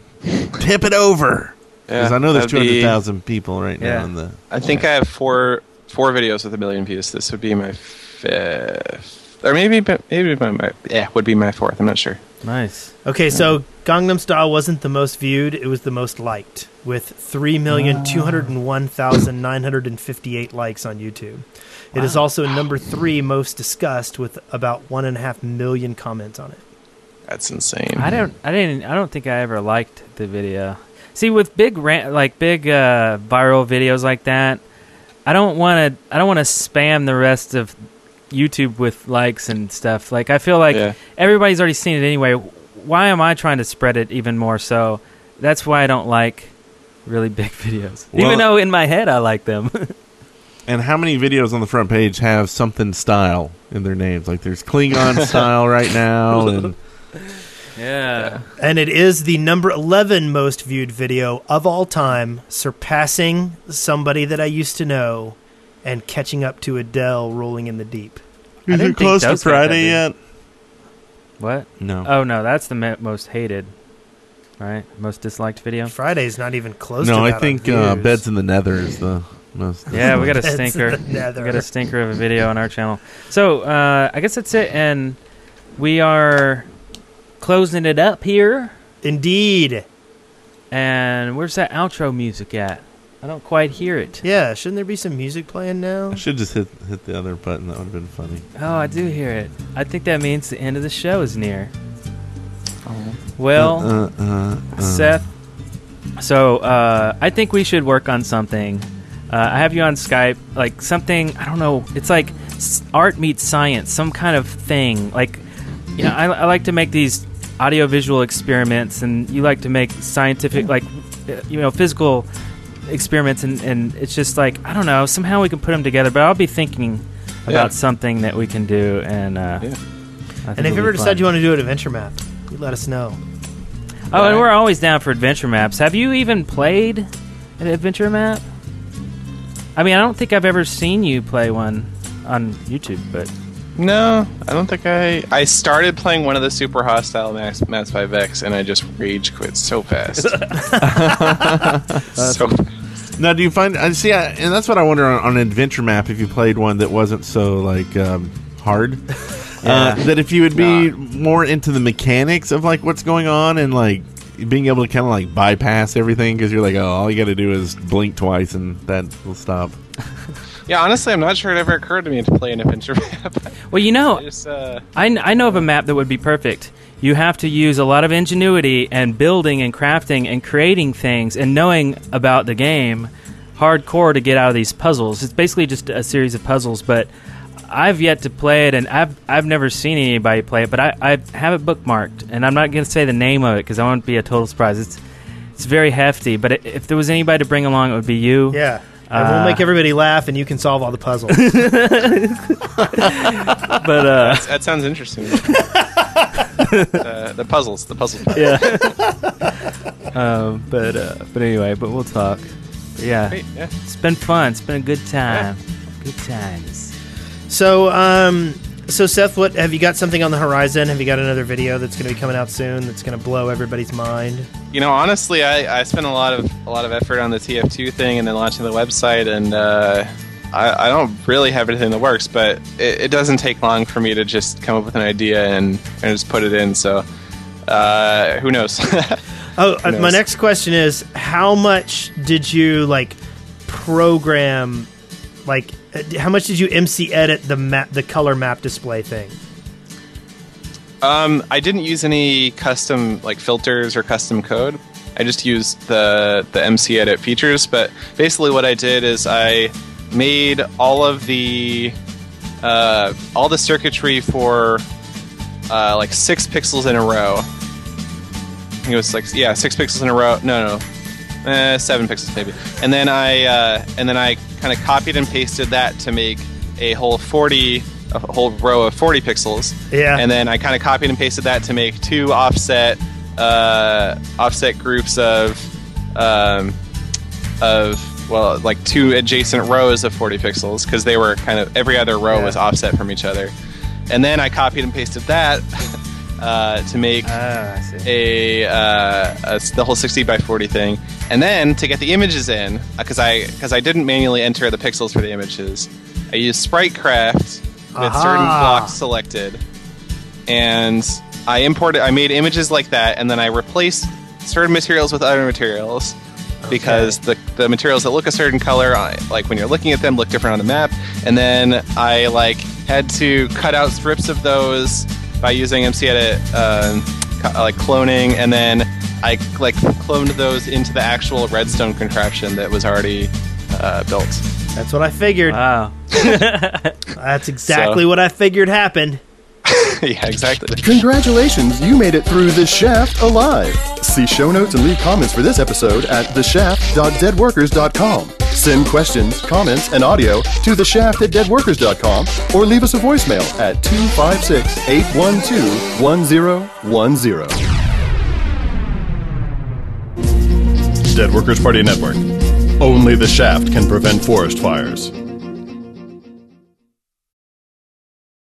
[0.59, 1.54] tip it over.
[1.85, 3.99] Because Yeah, I know there's 200,000 people right Yeah.
[3.99, 4.31] now in the.
[4.51, 7.11] I think I have four four videos with a million views.
[7.11, 11.79] This would be my fifth, or maybe maybe my, my yeah would be my fourth.
[11.79, 12.19] I'm not sure.
[12.43, 12.93] Nice.
[13.05, 17.57] Okay, so Gangnam Style wasn't the most viewed; it was the most liked, with three
[17.57, 21.39] million two hundred and one thousand nine hundred and fifty-eight likes on YouTube.
[21.93, 26.39] It is also number three most discussed, with about one and a half million comments
[26.39, 26.59] on it.
[27.25, 27.93] That's insane.
[27.97, 28.33] I don't.
[28.43, 28.83] I didn't.
[28.83, 30.77] I don't think I ever liked the video.
[31.15, 34.59] See, with big ran- like big uh, viral videos like that,
[35.25, 36.13] I don't want to.
[36.13, 37.75] I don't want to spam the rest of
[38.29, 40.11] YouTube with likes and stuff.
[40.11, 40.93] Like I feel like Yeah.
[41.17, 42.33] everybody's already seen it anyway.
[42.33, 44.59] Why am I trying to spread it even more?
[44.59, 44.99] So
[45.39, 46.49] that's why I don't like
[47.07, 48.05] really big videos.
[48.11, 49.71] Well- even though in my head I like them.
[50.67, 54.27] And how many videos on the front page have something style in their names?
[54.27, 56.75] Like there's Klingon style right now, and
[57.77, 58.41] yeah.
[58.61, 64.39] And it is the number 11 most viewed video of all time, surpassing somebody that
[64.39, 65.35] I used to know
[65.83, 68.19] and catching up to Adele rolling in the deep.
[68.67, 70.15] I is didn't it close to those guys had Friday yet?
[71.39, 71.81] What?
[71.81, 72.05] No.
[72.07, 73.65] Oh no, that's the most hated.
[74.57, 75.87] Right, most disliked video.
[75.87, 77.95] Friday's not even close to no, I think uh.
[77.95, 79.21] Beds in the Nether is the
[79.53, 79.85] most.
[79.91, 80.97] Yeah, we got a stinker.
[81.07, 82.99] We got a stinker of a video on our channel.
[83.29, 85.17] So uh, I guess that's it, and
[85.77, 86.63] we are
[87.45, 88.71] closing it up here.
[89.03, 89.85] Indeed.
[90.71, 92.81] And where's that outro music at?
[93.21, 94.19] I don't quite hear it.
[94.23, 96.09] Yeah, shouldn't there be some music playing now?
[96.11, 97.67] I should just hit hit the other button.
[97.67, 98.41] That would have been funny.
[98.59, 99.51] Oh, I do hear it.
[99.75, 101.69] I think that means the end of the show is near.
[103.37, 104.81] Well, Uh, uh, uh.
[104.81, 105.25] Seth.
[106.21, 108.81] So uh, I think we should work on something.
[109.31, 111.37] Uh, I have you on Skype, like something.
[111.37, 111.85] I don't know.
[111.93, 112.31] It's like
[112.91, 115.11] art meets science, some kind of thing.
[115.11, 115.37] Like,
[115.95, 117.25] you know, I, I like to make these
[117.59, 120.83] audiovisual experiments, and you like to make scientific, like,
[121.49, 122.25] you know, physical
[122.89, 125.05] experiments, and, and it's just like I don't know.
[125.05, 126.11] Somehow we can put them together.
[126.11, 126.99] But I'll be thinking
[127.47, 127.77] about Yeah.
[127.77, 129.75] something that we can do, and uh, Yeah.
[130.47, 132.13] And if you be ever decide you want to do an adventure map,
[132.51, 133.15] you let us know.
[134.13, 135.79] Oh, and we're always down for adventure maps.
[135.79, 136.99] Have you even played
[137.59, 138.39] an adventure map?
[139.75, 141.91] I mean, I don't think I've ever seen you play one
[142.27, 143.29] on YouTube, but
[143.77, 145.23] No, I don't think I.
[145.31, 149.35] I started playing one of the super hostile Max Mass 5X, and I just rage
[149.35, 150.21] quit so fast.
[152.35, 152.47] so
[153.19, 153.77] Now, do you find?
[153.77, 156.09] I see, I, and that's what I wonder on, on an adventure map.
[156.09, 158.31] If you played one that wasn't so like um,
[158.61, 158.93] hard,
[159.63, 163.57] uh, that if you would be more into the mechanics of like what's going on
[163.57, 164.03] and like
[164.47, 167.25] being able to kind of like bypass everything because you're like, oh, all you got
[167.25, 169.71] to do is blink twice and that will stop.
[170.67, 173.35] yeah, honestly, I'm not sure it ever occurred to me to play an adventure map.
[173.71, 176.17] well, you know, I just uh, I, I know of a map that would be
[176.17, 176.71] perfect.
[177.01, 181.35] You have to use a lot of ingenuity and building and crafting and creating things
[181.37, 183.09] and knowing about the game
[183.57, 185.23] hardcore to get out of these puzzles.
[185.23, 187.07] It's basically just a series of puzzles, but
[187.69, 190.93] I've yet to play it, and I've I've never seen anybody play it, but I,
[191.01, 193.79] I have it bookmarked, and I'm not going to say the name of it because
[193.79, 194.79] I want it to be a total surprise.
[194.79, 194.99] It's
[195.53, 198.15] it's very hefty, but i if there was anybody to bring along, it would be
[198.15, 198.51] you.
[198.53, 198.81] Yeah.
[199.09, 201.31] And we'll Uh, make everybody laugh, and you can solve all the puzzles.
[203.85, 205.25] But uh, That sounds interesting.
[205.25, 208.25] uh, the puzzles, the puzzles.
[208.37, 208.57] yeah.
[210.15, 212.39] um, but uh, but anyway, but we'll talk.
[212.95, 213.67] But yeah, Great, yeah.
[213.83, 214.51] it's been fun.
[214.51, 215.55] It's been a good time.
[216.03, 216.97] Good times.
[217.47, 218.53] so, um,
[218.87, 220.87] so Seth, what have you got something on the horizon?
[220.87, 223.23] Have you got another video that's going to be coming out soon that's going to
[223.23, 224.45] blow everybody's mind?
[224.71, 227.37] You know, honestly, I, I spent a lot of a lot of effort on the
[227.37, 230.05] TF2 thing and then launching the website, and uh,
[230.53, 233.85] I, I don't really have anything in the works, but it, it doesn't take long
[233.85, 236.75] for me to just come up with an idea and, and just put it in.
[236.75, 237.03] So,
[237.67, 238.79] uh, who knows?
[239.57, 240.01] Oh, uh, knows?
[240.01, 243.15] my next question is how much did you like
[243.67, 244.85] program
[245.45, 245.71] like
[246.17, 249.29] how much did you MCEdit the map the color map display thing?
[251.01, 254.79] Um, I didn't use any custom like filters or custom code.
[255.17, 257.67] I just used the the MCEdit features.
[257.67, 259.69] But basically, what I did is I
[260.11, 261.93] made all of the
[262.63, 264.79] uh, all the circuitry for
[265.69, 267.35] uh, like six pixels in a row.
[267.37, 267.41] I
[268.81, 270.39] think it was like yeah, six pixels in a row.
[270.43, 272.53] No, no, eh, seven pixels maybe.
[272.81, 274.35] And then I uh, and then I
[274.65, 276.39] kind of copied and pasted that to make
[276.79, 277.83] a whole forty
[278.13, 279.75] a whole row of forty pixels.
[279.91, 280.17] Yeah.
[280.17, 282.97] And then I kind of copied and pasted that to make two offset
[283.37, 285.55] uh, offset groups of
[286.17, 286.73] um,
[287.61, 291.95] of well like two adjacent rows of 40 pixels because they were kind of every
[291.97, 292.45] other row Yeah.
[292.45, 293.51] was offset from each other.
[294.09, 295.59] And then I copied and pasted that
[296.45, 300.99] uh, to make Ah, a, uh, a the whole 60 by 40 thing,
[301.31, 304.77] and then to get the images in, because I because I didn't manually enter the
[304.77, 305.89] pixels for the images,
[306.31, 308.21] I used SpriteCraft with Aha.
[308.21, 309.59] certain blocks selected,
[310.47, 311.03] and
[311.47, 312.01] I imported.
[312.03, 314.05] I made images like that, and then I replaced
[314.41, 316.13] certain materials with other materials.
[316.67, 318.95] Because the, the materials that look a certain color,
[319.29, 320.91] like when you're looking at them, look different on the map.
[321.23, 322.57] And then I like
[322.87, 325.05] had to cut out strips of those
[325.41, 327.01] by using MCEdit, uh,
[327.61, 328.81] like cloning, and then
[329.23, 333.27] I like cloned those into the actual redstone contraption that was already
[333.79, 334.27] uh, built.
[334.75, 335.53] That's what I figured.
[335.53, 335.91] Wow.
[336.09, 339.19] That's exactly So- what I figured happened.
[340.03, 340.75] yeah, exactly.
[340.81, 343.73] Congratulations, you made it through The Shaft alive.
[344.03, 348.29] See show notes and leave comments for this episode at theshaft.deadworkers.com.
[348.55, 352.25] Send questions, comments, and audio to theshaft at deadworkers.com
[352.55, 357.85] or leave us a voicemail at 256 812 1010.
[361.15, 362.15] Dead Workers Party Network.
[362.81, 365.11] Only the Shaft can prevent forest fires.